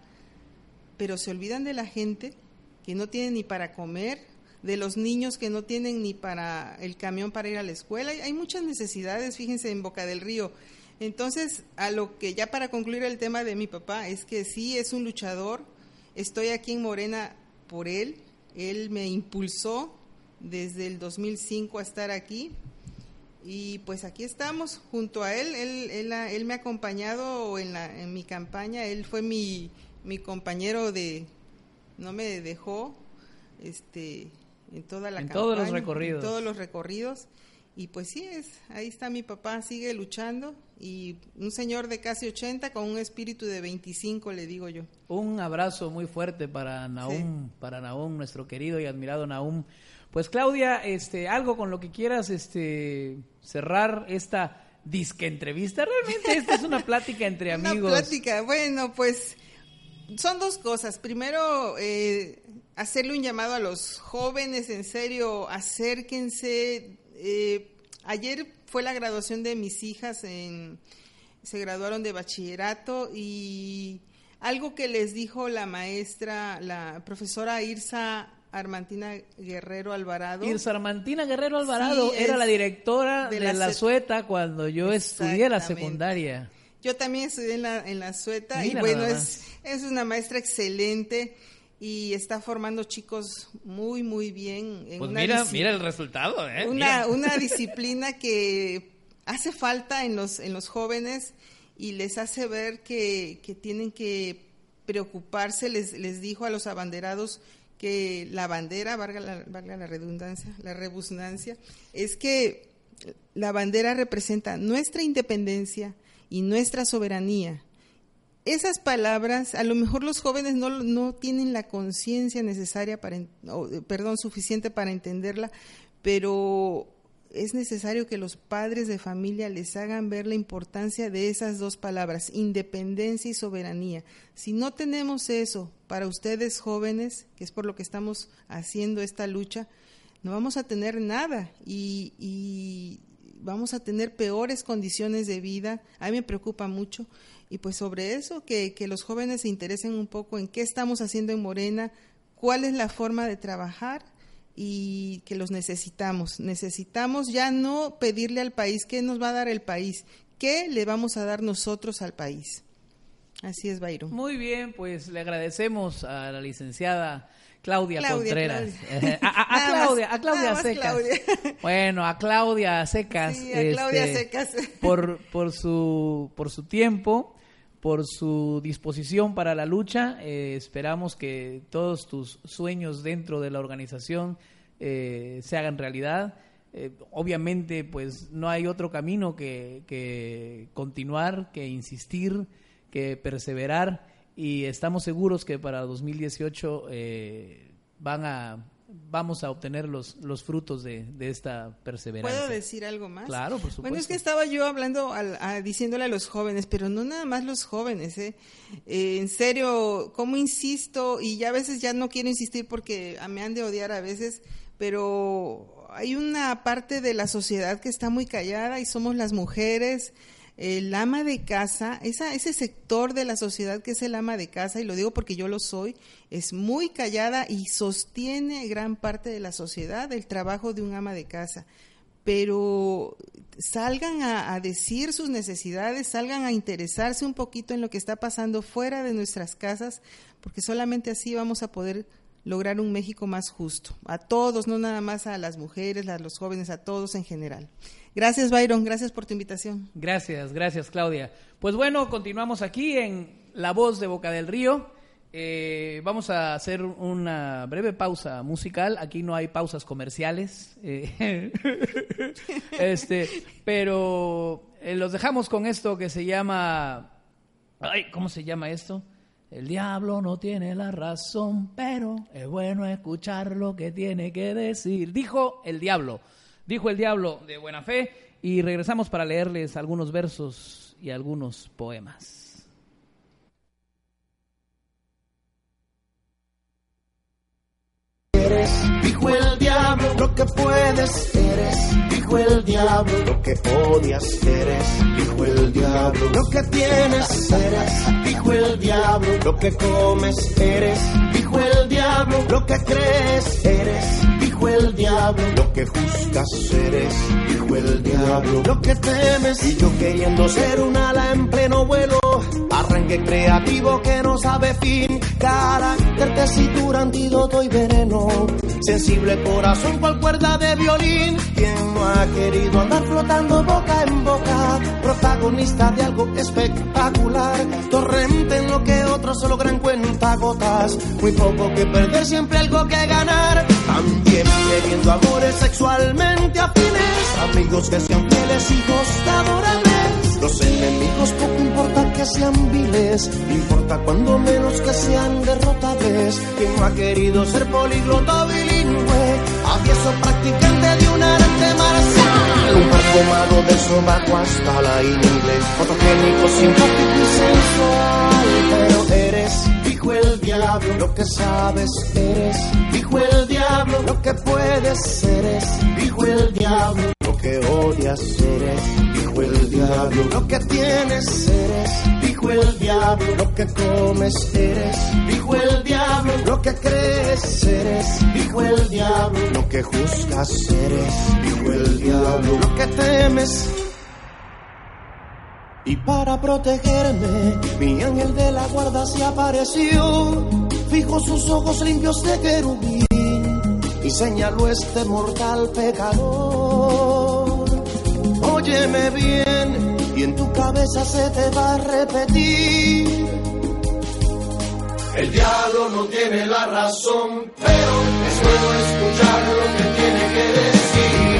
pero 0.97 1.17
se 1.17 1.31
olvidan 1.31 1.63
de 1.63 1.73
la 1.73 1.85
gente 1.85 2.33
que 2.85 2.95
no 2.95 3.09
tiene 3.09 3.31
ni 3.31 3.43
para 3.43 3.73
comer, 3.73 4.19
de 4.63 4.77
los 4.77 4.95
niños 4.95 5.37
que 5.37 5.49
no 5.49 5.63
tienen 5.63 6.03
ni 6.03 6.13
para 6.13 6.77
el 6.79 6.95
camión 6.95 7.31
para 7.31 7.49
ir 7.49 7.57
a 7.57 7.63
la 7.63 7.71
escuela. 7.71 8.11
Hay 8.11 8.33
muchas 8.33 8.63
necesidades, 8.63 9.37
fíjense, 9.37 9.71
en 9.71 9.81
Boca 9.81 10.05
del 10.05 10.21
Río. 10.21 10.51
Entonces, 10.99 11.63
a 11.77 11.89
lo 11.89 12.19
que 12.19 12.35
ya 12.35 12.47
para 12.47 12.69
concluir 12.69 13.03
el 13.03 13.17
tema 13.17 13.43
de 13.43 13.55
mi 13.55 13.65
papá, 13.65 14.07
es 14.07 14.23
que 14.23 14.45
sí 14.45 14.77
es 14.77 14.93
un 14.93 15.03
luchador, 15.03 15.65
estoy 16.13 16.49
aquí 16.49 16.73
en 16.73 16.83
Morena 16.83 17.35
por 17.67 17.87
él, 17.87 18.17
él 18.55 18.89
me 18.89 19.07
impulsó 19.07 19.95
desde 20.39 20.87
el 20.87 20.99
2005 20.99 21.79
a 21.79 21.81
estar 21.81 22.11
aquí 22.11 22.51
y 23.43 23.79
pues 23.79 24.03
aquí 24.03 24.23
estamos 24.23 24.81
junto 24.91 25.23
a 25.23 25.33
él. 25.33 25.55
Él, 25.55 26.11
él, 26.11 26.45
me 26.45 26.53
ha 26.53 26.57
acompañado 26.57 27.57
en, 27.57 27.73
la, 27.73 27.99
en 27.99 28.13
mi 28.13 28.23
campaña, 28.23 28.85
él 28.85 29.05
fue 29.05 29.21
mi, 29.21 29.71
mi 30.03 30.17
compañero 30.17 30.91
de, 30.91 31.25
no 31.97 32.13
me 32.13 32.41
dejó 32.41 32.95
este, 33.63 34.27
en 34.73 34.83
toda 34.83 35.11
la 35.11 35.21
en 35.21 35.29
todos 35.29 35.57
los 35.57 35.69
recorridos. 35.69 36.23
En 36.23 36.29
todos 36.29 36.43
los 36.43 36.57
recorridos. 36.57 37.27
Y 37.81 37.87
pues 37.87 38.11
sí, 38.11 38.23
es, 38.23 38.45
ahí 38.69 38.87
está 38.87 39.09
mi 39.09 39.23
papá, 39.23 39.59
sigue 39.63 39.91
luchando 39.95 40.53
y 40.79 41.17
un 41.35 41.51
señor 41.51 41.87
de 41.87 41.99
casi 41.99 42.27
80 42.27 42.71
con 42.73 42.83
un 42.83 42.99
espíritu 42.99 43.47
de 43.47 43.59
25, 43.59 44.31
le 44.33 44.45
digo 44.45 44.69
yo. 44.69 44.83
Un 45.07 45.39
abrazo 45.39 45.89
muy 45.89 46.05
fuerte 46.05 46.47
para 46.47 46.87
Naum, 46.87 47.49
para 47.59 47.81
Naum, 47.81 48.17
nuestro 48.17 48.47
querido 48.47 48.79
y 48.79 48.85
admirado 48.85 49.25
Naum. 49.25 49.63
Pues 50.11 50.29
Claudia, 50.29 50.75
este, 50.77 51.27
algo 51.27 51.57
con 51.57 51.71
lo 51.71 51.79
que 51.79 51.89
quieras 51.89 52.29
este, 52.29 53.17
cerrar 53.41 54.05
esta 54.09 54.69
disque 54.85 55.25
entrevista. 55.25 55.83
Realmente 55.83 56.37
esta 56.37 56.53
es 56.53 56.61
una 56.61 56.79
plática 56.85 57.25
entre 57.25 57.51
amigos. 57.51 57.91
Una 57.91 58.01
plática, 58.01 58.43
bueno, 58.43 58.93
pues 58.93 59.37
son 60.17 60.37
dos 60.37 60.59
cosas. 60.59 60.99
Primero, 60.99 61.79
eh, 61.79 62.43
hacerle 62.75 63.17
un 63.17 63.23
llamado 63.23 63.55
a 63.55 63.59
los 63.59 63.97
jóvenes, 63.97 64.69
en 64.69 64.83
serio, 64.83 65.49
acérquense, 65.49 66.97
eh, 67.23 67.70
ayer 68.03 68.47
fue 68.65 68.83
la 68.83 68.93
graduación 68.93 69.43
de 69.43 69.55
mis 69.55 69.83
hijas, 69.83 70.23
en, 70.23 70.79
se 71.43 71.59
graduaron 71.59 72.03
de 72.03 72.11
bachillerato 72.11 73.09
y 73.13 74.01
algo 74.39 74.75
que 74.75 74.87
les 74.87 75.13
dijo 75.13 75.49
la 75.49 75.65
maestra, 75.65 76.59
la 76.61 77.03
profesora 77.05 77.61
Irsa 77.61 78.29
Armantina 78.51 79.15
Guerrero 79.37 79.93
Alvarado. 79.93 80.45
Irsa 80.45 80.71
Armantina 80.71 81.25
Guerrero 81.25 81.57
Alvarado 81.57 82.13
era 82.13 82.37
la 82.37 82.45
directora 82.45 83.29
de, 83.29 83.39
la, 83.39 83.73
Sueta 83.73 84.23
cuando 84.23 84.67
yo 84.67 84.91
estudié 84.91 85.47
la 85.49 85.61
secundaria. 85.61 86.49
Yo 86.81 86.95
también 86.95 87.27
estudié 87.27 87.53
en 87.53 87.61
la, 87.61 87.87
en 87.87 87.99
la 87.99 88.13
Sueta 88.13 88.65
y 88.65 88.75
bueno, 88.75 89.05
es, 89.05 89.43
es 89.63 89.83
una 89.83 90.03
maestra 90.03 90.39
excelente 90.39 91.37
y 91.81 92.13
está 92.13 92.39
formando 92.39 92.83
chicos 92.83 93.49
muy, 93.63 94.03
muy 94.03 94.31
bien. 94.31 94.85
En 94.87 94.99
pues 94.99 95.09
mira, 95.09 95.43
mira 95.51 95.71
el 95.71 95.79
resultado, 95.79 96.47
¿eh? 96.47 96.67
Una, 96.69 97.07
una 97.07 97.35
disciplina 97.37 98.19
que 98.19 98.91
hace 99.25 99.51
falta 99.51 100.05
en 100.05 100.15
los, 100.15 100.39
en 100.39 100.53
los 100.53 100.67
jóvenes 100.67 101.33
y 101.79 101.93
les 101.93 102.19
hace 102.19 102.45
ver 102.45 102.83
que, 102.83 103.39
que 103.43 103.55
tienen 103.55 103.91
que 103.91 104.45
preocuparse, 104.85 105.69
les, 105.69 105.93
les 105.93 106.21
dijo 106.21 106.45
a 106.45 106.51
los 106.51 106.67
abanderados 106.67 107.41
que 107.79 108.27
la 108.29 108.45
bandera, 108.45 108.95
valga 108.95 109.19
la, 109.19 109.43
valga 109.47 109.75
la 109.75 109.87
redundancia, 109.87 110.55
la 110.61 110.75
rebusnancia, 110.75 111.57
es 111.93 112.15
que 112.15 112.69
la 113.33 113.51
bandera 113.51 113.95
representa 113.95 114.55
nuestra 114.55 115.01
independencia 115.01 115.95
y 116.29 116.43
nuestra 116.43 116.85
soberanía 116.85 117.63
esas 118.45 118.79
palabras, 118.79 119.53
a 119.53 119.63
lo 119.63 119.75
mejor 119.75 120.03
los 120.03 120.19
jóvenes 120.19 120.55
no, 120.55 120.69
no 120.69 121.13
tienen 121.13 121.53
la 121.53 121.63
conciencia 121.63 122.41
necesaria 122.41 122.99
para, 122.99 123.19
perdón, 123.87 124.17
suficiente 124.17 124.71
para 124.71 124.91
entenderla, 124.91 125.51
pero 126.01 126.87
es 127.33 127.53
necesario 127.53 128.07
que 128.07 128.17
los 128.17 128.35
padres 128.35 128.87
de 128.87 128.99
familia 128.99 129.47
les 129.47 129.75
hagan 129.77 130.09
ver 130.09 130.27
la 130.27 130.35
importancia 130.35 131.09
de 131.09 131.29
esas 131.29 131.59
dos 131.59 131.77
palabras, 131.77 132.31
independencia 132.33 133.29
y 133.29 133.33
soberanía. 133.33 134.03
Si 134.33 134.53
no 134.53 134.73
tenemos 134.73 135.29
eso 135.29 135.71
para 135.87 136.07
ustedes 136.07 136.59
jóvenes, 136.59 137.27
que 137.35 137.43
es 137.43 137.51
por 137.51 137.65
lo 137.65 137.75
que 137.75 137.83
estamos 137.83 138.29
haciendo 138.47 139.01
esta 139.01 139.27
lucha, 139.27 139.67
no 140.23 140.31
vamos 140.31 140.57
a 140.57 140.63
tener 140.63 140.99
nada 140.99 141.51
y, 141.65 142.13
y 142.19 142.99
vamos 143.41 143.73
a 143.73 143.79
tener 143.79 144.15
peores 144.15 144.63
condiciones 144.63 145.27
de 145.27 145.41
vida. 145.41 145.81
A 145.99 146.07
mí 146.07 146.17
me 146.17 146.23
preocupa 146.23 146.67
mucho 146.67 147.07
y 147.51 147.57
pues 147.57 147.75
sobre 147.75 148.13
eso, 148.13 148.45
que, 148.45 148.73
que 148.73 148.87
los 148.87 149.03
jóvenes 149.03 149.41
se 149.41 149.49
interesen 149.49 149.93
un 149.93 150.07
poco 150.07 150.39
en 150.39 150.47
qué 150.47 150.61
estamos 150.61 151.01
haciendo 151.01 151.33
en 151.33 151.41
Morena, 151.41 151.91
cuál 152.33 152.63
es 152.63 152.73
la 152.73 152.87
forma 152.87 153.27
de 153.27 153.35
trabajar 153.35 154.05
y 154.55 155.21
que 155.25 155.35
los 155.35 155.51
necesitamos. 155.51 156.39
Necesitamos 156.39 157.27
ya 157.27 157.51
no 157.51 157.97
pedirle 157.99 158.39
al 158.39 158.51
país 158.51 158.85
qué 158.87 159.01
nos 159.01 159.21
va 159.21 159.31
a 159.31 159.33
dar 159.33 159.49
el 159.49 159.61
país, 159.61 160.05
qué 160.39 160.69
le 160.69 160.85
vamos 160.85 161.17
a 161.17 161.25
dar 161.25 161.41
nosotros 161.41 162.01
al 162.01 162.13
país. 162.13 162.63
Así 163.41 163.67
es, 163.67 163.81
Byron. 163.81 164.13
Muy 164.13 164.37
bien, 164.37 164.71
pues 164.71 165.09
le 165.09 165.19
agradecemos 165.19 166.05
a 166.05 166.31
la 166.31 166.39
licenciada 166.39 167.29
Claudia, 167.63 168.01
Contreras. 168.09 168.69
a, 169.21 169.71
Claudia, 169.73 170.13
a 170.13 170.21
Claudia 170.21 170.55
Secas. 170.55 170.95
Bueno, 171.61 172.05
a 172.07 172.17
Claudia 172.17 172.85
Secas. 172.85 173.35
Sí, 173.35 173.51
a 173.51 173.73
Claudia 173.73 174.05
este, 174.05 174.19
Secas. 174.19 174.55
Por, 174.79 175.19
por, 175.33 175.51
su, 175.51 176.31
por 176.37 176.49
su 176.49 176.63
tiempo 176.63 177.35
por 177.81 178.05
su 178.05 178.61
disposición 178.63 179.33
para 179.33 179.55
la 179.55 179.65
lucha. 179.65 180.17
Eh, 180.21 180.55
esperamos 180.55 181.15
que 181.15 181.63
todos 181.69 182.07
tus 182.07 182.39
sueños 182.45 183.03
dentro 183.03 183.41
de 183.41 183.49
la 183.49 183.59
organización 183.59 184.37
eh, 184.79 185.41
se 185.43 185.57
hagan 185.57 185.77
realidad. 185.77 186.35
Eh, 186.73 186.91
obviamente, 187.09 187.83
pues 187.83 188.31
no 188.31 188.49
hay 188.49 188.67
otro 188.67 188.91
camino 188.91 189.35
que, 189.35 189.83
que, 189.87 190.69
continuar, 190.73 191.51
que 191.51 191.67
insistir, 191.67 192.47
que 192.91 193.17
perseverar 193.17 194.05
y 194.35 194.65
estamos 194.65 195.03
seguros 195.03 195.43
que 195.43 195.59
para 195.59 195.81
2018 195.81 196.85
van 197.99 198.25
a 198.25 198.65
vamos 199.09 199.43
a 199.43 199.51
obtener 199.51 199.87
los, 199.87 200.15
los 200.21 200.43
frutos 200.43 200.83
de, 200.83 201.07
esta 201.19 201.77
perseverancia. 201.83 202.39
¿Puedo 202.39 202.51
decir 202.51 202.85
algo 202.85 203.09
más? 203.09 203.25
Claro, 203.25 203.57
por 203.57 203.71
supuesto. 203.71 203.81
Bueno, 203.83 203.97
es 203.97 204.07
que 204.07 204.13
estaba 204.13 204.45
yo 204.45 204.65
hablando, 204.65 205.13
diciéndole 205.63 206.05
a 206.05 206.07
los 206.07 206.27
jóvenes, 206.27 206.65
pero 206.65 206.89
no 206.89 207.03
nada 207.03 207.25
más 207.25 207.43
los 207.43 207.63
jóvenes, 207.63 208.17
¿eh? 208.17 208.35
¿eh? 208.85 209.17
En 209.19 209.29
serio, 209.29 210.13
¿cómo 210.15 210.37
insisto? 210.37 211.19
Y 211.21 211.37
ya 211.37 211.49
a 211.49 211.51
veces 211.51 211.81
ya 211.81 211.93
no 211.93 212.09
quiero 212.09 212.29
insistir 212.29 212.67
porque 212.67 213.17
me 213.29 213.41
han 213.43 213.53
de 213.53 213.63
odiar 213.63 213.91
a 213.91 214.01
veces, 214.01 214.41
pero 214.77 215.87
hay 215.89 216.15
una 216.15 216.63
parte 216.63 217.01
de 217.01 217.13
la 217.13 217.27
sociedad 217.27 217.79
que 217.79 217.89
está 217.89 218.09
muy 218.09 218.25
callada 218.25 218.79
y 218.79 218.85
somos 218.85 219.15
las 219.15 219.33
mujeres, 219.33 220.13
el 220.61 220.93
ama 220.93 221.23
de 221.23 221.43
casa, 221.43 221.99
ese 222.03 222.53
sector 222.53 223.15
de 223.15 223.25
la 223.25 223.35
sociedad 223.35 223.81
que 223.81 223.91
es 223.91 224.03
el 224.03 224.13
ama 224.13 224.37
de 224.37 224.47
casa, 224.47 224.79
y 224.79 224.83
lo 224.83 224.95
digo 224.95 225.09
porque 225.11 225.35
yo 225.35 225.47
lo 225.47 225.57
soy, 225.59 225.95
es 226.29 226.53
muy 226.53 226.89
callada 226.89 227.47
y 227.49 227.65
sostiene 227.65 228.67
gran 228.67 228.95
parte 228.95 229.31
de 229.31 229.39
la 229.39 229.53
sociedad 229.53 230.13
el 230.13 230.27
trabajo 230.27 230.73
de 230.73 230.83
un 230.83 230.93
ama 230.93 231.15
de 231.15 231.25
casa. 231.25 231.65
Pero 232.23 233.17
salgan 233.57 234.21
a 234.21 234.59
decir 234.59 235.13
sus 235.13 235.31
necesidades, 235.31 236.07
salgan 236.07 236.45
a 236.45 236.51
interesarse 236.51 237.25
un 237.25 237.33
poquito 237.33 237.73
en 237.73 237.81
lo 237.81 237.89
que 237.89 237.97
está 237.97 238.17
pasando 238.17 238.61
fuera 238.61 239.01
de 239.01 239.15
nuestras 239.15 239.55
casas, 239.55 240.03
porque 240.41 240.61
solamente 240.61 241.09
así 241.09 241.33
vamos 241.33 241.63
a 241.63 241.71
poder 241.71 242.05
lograr 242.43 242.79
un 242.79 242.91
México 242.91 243.25
más 243.25 243.49
justo, 243.49 243.95
a 244.05 244.19
todos, 244.19 244.67
no 244.67 244.77
nada 244.77 245.01
más 245.01 245.25
a 245.25 245.39
las 245.39 245.57
mujeres, 245.57 246.07
a 246.07 246.19
los 246.19 246.37
jóvenes, 246.37 246.69
a 246.69 246.77
todos 246.83 247.15
en 247.15 247.23
general. 247.23 247.67
Gracias, 248.13 248.51
Byron, 248.51 248.83
gracias 248.83 249.11
por 249.11 249.25
tu 249.25 249.33
invitación. 249.33 249.89
Gracias, 249.95 250.51
gracias, 250.51 250.91
Claudia. 250.91 251.31
Pues 251.59 251.75
bueno, 251.75 252.09
continuamos 252.09 252.61
aquí 252.61 252.97
en 252.97 253.29
La 253.53 253.71
Voz 253.71 254.01
de 254.01 254.07
Boca 254.07 254.31
del 254.31 254.47
Río. 254.47 254.91
Eh, 255.31 256.01
vamos 256.03 256.29
a 256.29 256.53
hacer 256.53 256.83
una 256.83 257.65
breve 257.67 257.93
pausa 257.93 258.43
musical. 258.43 258.97
Aquí 258.99 259.23
no 259.23 259.33
hay 259.33 259.47
pausas 259.47 259.85
comerciales. 259.85 260.77
Eh, 260.83 261.53
este, 262.79 263.29
pero 263.63 264.73
eh, 264.81 264.95
los 264.95 265.13
dejamos 265.13 265.47
con 265.47 265.65
esto 265.65 265.97
que 265.97 266.09
se 266.09 266.25
llama. 266.25 267.11
Ay, 267.79 268.11
¿cómo 268.11 268.27
se 268.27 268.43
llama 268.43 268.69
esto? 268.71 269.03
El 269.49 269.67
diablo 269.67 270.21
no 270.21 270.37
tiene 270.37 270.75
la 270.75 270.91
razón, 270.91 271.71
pero 271.75 272.15
es 272.33 272.47
bueno 272.47 272.85
escuchar 272.85 273.55
lo 273.55 273.75
que 273.77 273.93
tiene 273.93 274.33
que 274.33 274.53
decir. 274.53 275.13
Dijo 275.13 275.61
el 275.63 275.79
diablo, 275.79 276.19
dijo 276.71 276.89
el 276.89 276.95
diablo 276.95 277.41
de 277.45 277.57
buena 277.57 277.81
fe 277.81 278.11
y 278.41 278.61
regresamos 278.61 279.09
para 279.09 279.25
leerles 279.25 279.75
algunos 279.75 280.13
versos 280.13 280.95
y 281.01 281.09
algunos 281.09 281.69
poemas. 281.75 282.65
Dijo 289.03 289.29
el 289.29 289.59
diablo, 289.59 290.13
lo 290.17 290.35
que 290.35 290.45
puedes, 290.45 291.35
eres, 291.35 292.09
dijo 292.09 292.37
el 292.37 292.65
diablo, 292.65 293.25
lo 293.25 293.41
que 293.41 293.53
odias, 293.93 294.43
eres, 294.43 295.17
dijo 295.17 295.45
el 295.45 295.73
diablo, 295.73 296.29
lo 296.29 296.49
que 296.49 296.63
tienes, 296.63 297.51
eres 297.51 298.11
dijo 298.41 298.51
el 298.51 298.79
diablo, 298.79 299.27
lo 299.43 299.55
que 299.57 299.71
comes. 299.73 300.57
Eres, 300.59 300.99
dijo 301.33 301.59
el 301.59 301.89
diablo, 301.89 302.37
lo 302.49 302.65
que 302.65 302.77
crees. 302.79 303.65
Eres, 303.65 304.30
dijo 304.61 304.67
el 304.67 304.95
diablo, 304.95 305.43
lo 305.55 305.73
que 305.73 305.85
juzgas 305.85 306.47
eres, 306.73 307.13
dijo 307.49 307.75
el 307.75 308.03
diablo, 308.03 308.63
lo 308.65 308.81
que 308.81 308.95
temes. 308.95 309.63
Y 309.63 309.75
yo 309.77 309.89
queriendo 309.97 310.47
ser 310.49 310.79
un 310.81 310.95
ala 310.95 311.31
en 311.33 311.49
pleno 311.49 311.85
vuelo, 311.85 312.19
arranque 312.69 313.23
creativo 313.23 314.01
que 314.01 314.21
no 314.21 314.37
sabe 314.37 314.73
fin, 314.75 315.19
carácter, 315.39 316.35
tesitura, 316.91 317.01
antídoto 317.01 317.63
y 317.63 317.67
veneno, 317.67 318.27
sensible 318.81 319.41
corazón 319.43 319.97
cual 319.99 320.19
cuerda 320.19 320.57
de 320.57 320.75
violín, 320.75 321.37
quien 321.55 321.93
no 321.93 322.05
ha 322.05 322.25
querido 322.27 322.81
andar 322.81 323.03
flotando 323.03 323.63
boca 323.63 324.03
en 324.07 324.23
boca, 324.23 324.79
protagonista 325.01 325.91
de 325.91 326.03
algo 326.03 326.27
espectacular, 326.35 327.65
torrente 327.89 328.57
en 328.57 328.71
lo 328.71 328.83
que 328.83 329.03
otros 329.05 329.39
solo 329.39 329.57
gran 329.57 329.79
cuenta 329.79 330.35
gotas, 330.35 330.97
muy 331.21 331.31
poco 331.31 331.73
que 331.73 331.85
perder, 331.85 332.25
siempre 332.25 332.57
algo 332.57 332.87
que 332.87 333.05
ganar, 333.07 333.65
también 333.87 334.47
queriendo 334.69 335.11
amores 335.11 335.55
sexualmente 335.55 336.59
afines, 336.59 337.53
amigos 337.53 337.89
que 337.89 337.99
sean 337.99 338.29
fieles, 338.29 338.71
hijos 338.71 339.07
adorables, 339.27 339.90
los 340.41 340.59
enemigos 340.59 341.29
poco 341.33 341.61
importa 341.61 342.13
que 342.13 342.25
sean 342.25 342.71
viles, 342.71 343.29
importa 343.49 343.97
cuando 343.99 344.39
menos 344.39 344.81
que 344.81 344.93
sean 344.93 345.43
derrotables, 345.43 346.41
quien 346.57 346.75
no 346.75 346.85
ha 346.85 346.91
querido 346.95 347.45
ser 347.45 347.65
políglota 347.67 348.45
bilingüe, 348.45 349.23
avieso 349.65 350.11
practicante 350.19 350.87
de 350.97 351.09
un 351.09 351.23
arte 351.23 351.67
marcial, 351.77 352.75
un 352.75 352.89
par 352.89 353.01
comado 353.13 353.55
de 353.67 353.77
sobaco 353.77 354.37
hasta 354.37 354.81
la 354.81 355.03
inglés, 355.03 355.63
fotogénico, 355.77 356.47
simpático 356.47 357.17
y 357.21 357.27
sensual, 357.41 358.47
pero 358.71 359.13
eres, 359.13 359.53
dijo 359.85 360.11
el 360.11 360.41
diablo, 360.41 360.97
lo 360.97 361.13
que 361.13 361.25
sabes 361.25 361.91
eres, 362.15 362.57
dijo 362.91 363.19
el 363.19 363.47
diablo, 363.47 364.01
lo 364.07 364.21
que 364.23 364.33
puedes 364.33 365.23
eres, 365.23 365.65
dijo 365.99 366.25
el 366.25 366.51
diablo, 366.53 367.03
lo 367.03 367.20
que 367.41 367.57
odias 367.57 368.39
eres, 368.39 368.81
dijo 369.13 369.41
el 369.41 369.69
diablo, 369.69 370.23
lo 370.31 370.47
que 370.47 370.59
tienes 370.59 371.47
eres, 371.47 371.89
dijo 372.21 372.51
el 372.51 372.79
diablo, 372.79 373.35
lo 373.35 373.55
que 373.55 373.67
comes 373.67 374.55
eres, 374.55 374.97
dijo 375.27 375.55
el 375.55 375.83
diablo, 375.83 376.33
lo 376.45 376.61
que 376.61 376.75
crees 376.75 377.63
eres, 377.63 378.33
dijo 378.33 378.61
el 378.61 378.89
diablo, 378.89 379.39
lo 379.53 379.69
que 379.69 379.81
juzgas 379.81 380.51
eres, 380.69 381.13
dijo 381.43 381.71
el 381.71 382.01
diablo, 382.01 382.59
lo 382.59 382.75
que 382.75 382.87
temes. 382.87 383.69
Y 385.85 385.95
para 385.95 386.39
protegerme, 386.39 387.55
mi 387.79 388.03
ángel 388.03 388.35
de 388.35 388.51
la 388.51 388.67
guarda 388.67 389.03
se 389.07 389.23
apareció, 389.23 390.47
fijo 390.91 391.19
sus 391.19 391.49
ojos 391.49 391.81
limpios 391.81 392.21
de 392.21 392.39
querubín 392.39 393.05
y 394.03 394.09
señaló 394.11 394.67
este 394.67 395.05
mortal 395.05 395.71
pecador. 395.73 397.20
Óyeme 398.61 399.09
bien 399.09 399.97
y 400.15 400.21
en 400.23 400.35
tu 400.35 400.51
cabeza 400.53 401.03
se 401.03 401.29
te 401.31 401.49
va 401.49 401.73
a 401.73 401.77
repetir. 401.79 403.25
El 405.15 405.31
diablo 405.31 405.89
no 405.89 406.05
tiene 406.05 406.45
la 406.45 406.67
razón, 406.67 407.51
pero 407.57 407.93
es 408.27 408.41
bueno 408.43 408.67
escuchar 408.85 409.41
lo 409.47 409.65
que 409.77 409.83
tiene 409.97 410.23
que 410.33 410.45
decir. 410.61 411.30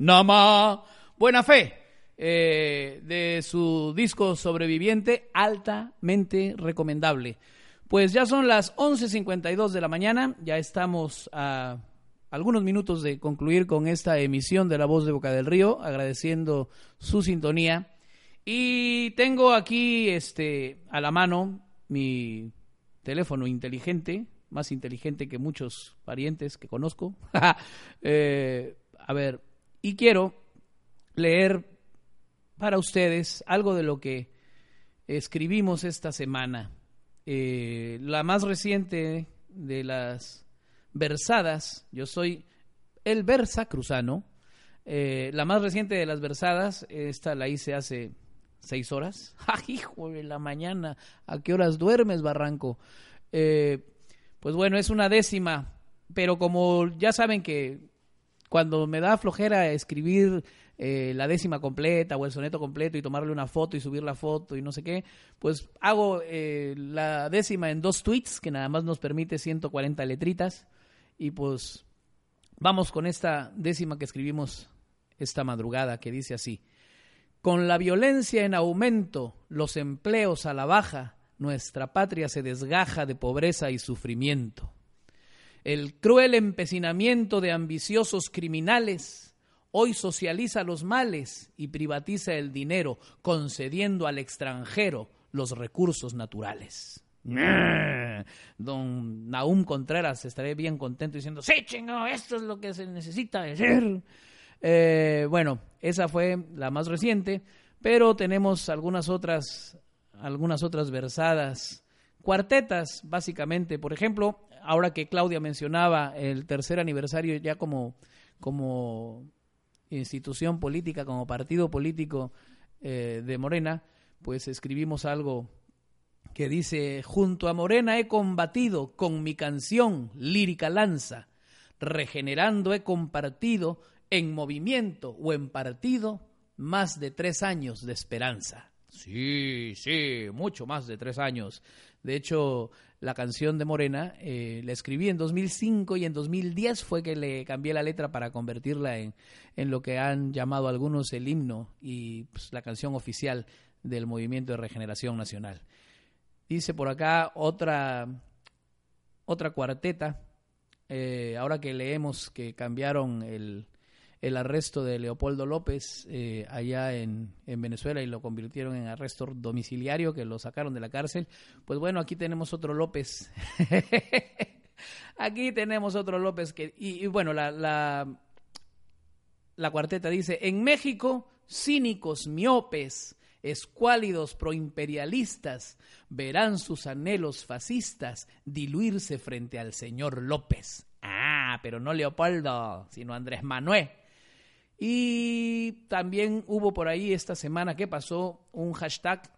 Nama. 0.00 0.82
Buena 1.18 1.42
fe. 1.42 1.74
Eh, 2.16 3.02
de 3.04 3.42
su 3.42 3.92
disco 3.94 4.34
Sobreviviente, 4.34 5.30
altamente 5.34 6.54
recomendable. 6.56 7.36
Pues 7.86 8.14
ya 8.14 8.24
son 8.24 8.48
las 8.48 8.74
11.52 8.76 9.68
de 9.68 9.80
la 9.82 9.88
mañana, 9.88 10.36
ya 10.42 10.56
estamos 10.56 11.28
a 11.34 11.78
algunos 12.30 12.62
minutos 12.62 13.02
de 13.02 13.18
concluir 13.18 13.66
con 13.66 13.86
esta 13.86 14.18
emisión 14.18 14.70
de 14.70 14.78
La 14.78 14.86
Voz 14.86 15.04
de 15.04 15.12
Boca 15.12 15.32
del 15.32 15.44
Río, 15.44 15.82
agradeciendo 15.82 16.70
su 16.98 17.22
sintonía. 17.22 17.90
Y 18.44 19.10
tengo 19.10 19.52
aquí 19.52 20.08
este, 20.08 20.82
a 20.88 21.02
la 21.02 21.10
mano 21.10 21.60
mi 21.88 22.52
teléfono 23.02 23.46
inteligente, 23.46 24.24
más 24.48 24.72
inteligente 24.72 25.28
que 25.28 25.36
muchos 25.36 25.94
parientes 26.06 26.56
que 26.56 26.68
conozco. 26.68 27.14
Eh, 28.02 28.76
a 28.98 29.12
ver, 29.12 29.40
y 29.82 29.96
quiero 29.96 30.34
leer 31.14 31.64
para 32.58 32.78
ustedes 32.78 33.42
algo 33.46 33.74
de 33.74 33.82
lo 33.82 34.00
que 34.00 34.30
escribimos 35.06 35.84
esta 35.84 36.12
semana. 36.12 36.70
Eh, 37.26 37.98
la 38.00 38.22
más 38.22 38.42
reciente 38.42 39.26
de 39.48 39.84
las 39.84 40.46
versadas, 40.92 41.86
yo 41.92 42.06
soy 42.06 42.44
el 43.04 43.22
versa 43.22 43.66
cruzano, 43.66 44.24
eh, 44.84 45.30
la 45.32 45.44
más 45.44 45.62
reciente 45.62 45.94
de 45.94 46.06
las 46.06 46.20
versadas, 46.20 46.86
esta 46.88 47.34
la 47.34 47.48
hice 47.48 47.74
hace 47.74 48.12
seis 48.60 48.92
horas. 48.92 49.34
¡Ay, 49.46 49.74
hijo 49.74 50.10
de 50.10 50.22
la 50.22 50.38
mañana! 50.38 50.96
¿A 51.26 51.40
qué 51.40 51.54
horas 51.54 51.78
duermes, 51.78 52.22
Barranco? 52.22 52.78
Eh, 53.32 53.84
pues 54.38 54.54
bueno, 54.54 54.78
es 54.78 54.90
una 54.90 55.08
décima, 55.08 55.78
pero 56.14 56.38
como 56.38 56.88
ya 56.98 57.12
saben 57.12 57.42
que 57.42 57.89
cuando 58.50 58.88
me 58.88 59.00
da 59.00 59.16
flojera 59.16 59.70
escribir 59.70 60.44
eh, 60.76 61.12
la 61.14 61.28
décima 61.28 61.60
completa 61.60 62.16
o 62.16 62.26
el 62.26 62.32
soneto 62.32 62.58
completo 62.58 62.98
y 62.98 63.02
tomarle 63.02 63.30
una 63.30 63.46
foto 63.46 63.76
y 63.76 63.80
subir 63.80 64.02
la 64.02 64.16
foto 64.16 64.56
y 64.56 64.60
no 64.60 64.72
sé 64.72 64.82
qué, 64.82 65.04
pues 65.38 65.70
hago 65.80 66.20
eh, 66.24 66.74
la 66.76 67.30
décima 67.30 67.70
en 67.70 67.80
dos 67.80 68.02
tweets 68.02 68.40
que 68.40 68.50
nada 68.50 68.68
más 68.68 68.82
nos 68.82 68.98
permite 68.98 69.38
140 69.38 70.04
letritas 70.04 70.66
y 71.16 71.30
pues 71.30 71.84
vamos 72.58 72.90
con 72.90 73.06
esta 73.06 73.52
décima 73.54 73.98
que 73.98 74.04
escribimos 74.04 74.68
esta 75.16 75.44
madrugada 75.44 76.00
que 76.00 76.10
dice 76.10 76.34
así. 76.34 76.60
Con 77.42 77.68
la 77.68 77.78
violencia 77.78 78.44
en 78.44 78.54
aumento, 78.54 79.36
los 79.48 79.76
empleos 79.76 80.44
a 80.44 80.54
la 80.54 80.66
baja, 80.66 81.14
nuestra 81.38 81.92
patria 81.92 82.28
se 82.28 82.42
desgaja 82.42 83.06
de 83.06 83.14
pobreza 83.14 83.70
y 83.70 83.78
sufrimiento. 83.78 84.72
El 85.64 85.94
cruel 85.94 86.34
empecinamiento 86.34 87.40
de 87.40 87.52
ambiciosos 87.52 88.30
criminales 88.30 89.30
Hoy 89.72 89.94
socializa 89.94 90.64
los 90.64 90.82
males 90.82 91.52
y 91.56 91.68
privatiza 91.68 92.34
el 92.34 92.52
dinero, 92.52 92.98
concediendo 93.22 94.08
al 94.08 94.18
extranjero 94.18 95.08
los 95.30 95.52
recursos 95.52 96.12
naturales. 96.14 97.04
Don 98.58 99.30
Naum 99.30 99.64
Contreras 99.64 100.24
estaría 100.24 100.54
bien 100.54 100.76
contento 100.76 101.18
diciendo, 101.18 101.40
sí, 101.40 101.64
chingo, 101.64 102.04
esto 102.06 102.36
es 102.36 102.42
lo 102.42 102.58
que 102.58 102.74
se 102.74 102.86
necesita 102.86 103.42
hacer. 103.44 104.02
Eh, 104.60 105.26
bueno, 105.30 105.60
esa 105.80 106.08
fue 106.08 106.36
la 106.56 106.70
más 106.70 106.88
reciente, 106.88 107.42
pero 107.80 108.16
tenemos 108.16 108.68
algunas 108.68 109.08
otras, 109.08 109.78
algunas 110.14 110.64
otras 110.64 110.90
versadas, 110.90 111.84
cuartetas, 112.22 113.00
básicamente. 113.04 113.78
Por 113.78 113.92
ejemplo, 113.92 114.40
ahora 114.62 114.92
que 114.92 115.08
Claudia 115.08 115.40
mencionaba 115.40 116.14
el 116.16 116.46
tercer 116.46 116.80
aniversario 116.80 117.36
ya 117.36 117.56
como, 117.56 117.96
como 118.38 119.24
institución 119.90 120.60
política, 120.60 121.04
como 121.04 121.26
partido 121.26 121.70
político 121.70 122.32
eh, 122.80 123.22
de 123.24 123.38
Morena, 123.38 123.82
pues 124.22 124.48
escribimos 124.48 125.04
algo 125.04 125.48
que 126.34 126.48
dice, 126.48 127.02
junto 127.02 127.48
a 127.48 127.54
Morena 127.54 127.98
he 127.98 128.06
combatido 128.06 128.94
con 128.94 129.22
mi 129.22 129.34
canción 129.34 130.10
lírica 130.14 130.70
lanza, 130.70 131.28
regenerando 131.80 132.72
he 132.72 132.82
compartido 132.82 133.80
en 134.10 134.32
movimiento 134.32 135.10
o 135.10 135.32
en 135.32 135.48
partido 135.48 136.20
más 136.56 137.00
de 137.00 137.10
tres 137.10 137.42
años 137.42 137.84
de 137.84 137.92
esperanza. 137.92 138.70
Sí, 138.88 139.74
sí, 139.76 140.26
mucho 140.32 140.66
más 140.66 140.86
de 140.86 140.98
tres 140.98 141.18
años. 141.18 141.62
De 142.02 142.16
hecho, 142.16 142.70
la 143.00 143.14
canción 143.14 143.58
de 143.58 143.64
Morena 143.64 144.14
eh, 144.20 144.62
la 144.64 144.72
escribí 144.72 145.08
en 145.08 145.16
2005 145.16 145.96
y 145.96 146.04
en 146.04 146.12
2010 146.12 146.84
fue 146.84 147.02
que 147.02 147.16
le 147.16 147.44
cambié 147.44 147.74
la 147.74 147.82
letra 147.82 148.10
para 148.10 148.30
convertirla 148.30 148.98
en, 148.98 149.14
en 149.56 149.70
lo 149.70 149.82
que 149.82 149.98
han 149.98 150.32
llamado 150.32 150.68
algunos 150.68 151.12
el 151.12 151.28
himno 151.28 151.68
y 151.80 152.24
pues, 152.24 152.52
la 152.52 152.62
canción 152.62 152.94
oficial 152.94 153.46
del 153.82 154.06
Movimiento 154.06 154.52
de 154.52 154.58
Regeneración 154.58 155.16
Nacional. 155.16 155.62
Dice 156.48 156.74
por 156.74 156.88
acá 156.88 157.32
otra, 157.34 158.08
otra 159.24 159.50
cuarteta, 159.50 160.20
eh, 160.88 161.36
ahora 161.38 161.60
que 161.60 161.72
leemos 161.72 162.30
que 162.30 162.54
cambiaron 162.54 163.22
el, 163.22 163.68
el 164.20 164.36
arresto 164.36 164.84
de 164.84 164.98
Leopoldo 164.98 165.46
López 165.46 166.06
eh, 166.10 166.46
allá 166.50 166.94
en, 166.94 167.32
en, 167.46 167.60
Venezuela 167.62 168.02
y 168.02 168.06
lo 168.06 168.20
convirtieron 168.20 168.76
en 168.76 168.86
arresto 168.86 169.26
domiciliario, 169.34 170.12
que 170.12 170.24
lo 170.24 170.38
sacaron 170.38 170.74
de 170.74 170.80
la 170.80 170.90
cárcel. 170.90 171.26
Pues 171.64 171.78
bueno, 171.78 172.00
aquí 172.00 172.16
tenemos 172.16 172.52
otro 172.52 172.74
López. 172.74 173.32
aquí 175.18 175.52
tenemos 175.52 175.94
otro 175.94 176.18
López 176.18 176.52
que... 176.52 176.74
Y, 176.76 177.06
bueno, 177.06 177.32
la, 177.32 177.50
la, 177.50 178.20
la 179.56 179.70
cuarteta 179.70 180.10
dice, 180.10 180.38
en 180.42 180.62
México, 180.62 181.26
cínicos, 181.48 182.26
miopes, 182.26 183.16
escuálidos 183.42 184.34
proimperialistas 184.34 185.78
verán 186.10 186.58
sus 186.58 186.86
anhelos 186.86 187.46
fascistas 187.46 188.28
diluirse 188.44 189.18
frente 189.18 189.58
al 189.58 189.72
señor 189.72 190.20
López. 190.22 190.86
Ah, 191.00 191.58
pero 191.62 191.80
no 191.80 191.94
Leopoldo, 191.94 192.86
sino 192.90 193.14
Andrés 193.14 193.42
Manuel. 193.42 193.90
Y 194.82 195.72
también 195.88 196.42
hubo 196.46 196.72
por 196.72 196.88
ahí 196.88 197.12
esta 197.12 197.34
semana 197.34 197.76
que 197.76 197.86
pasó 197.86 198.40
un 198.50 198.72
hashtag, 198.72 199.30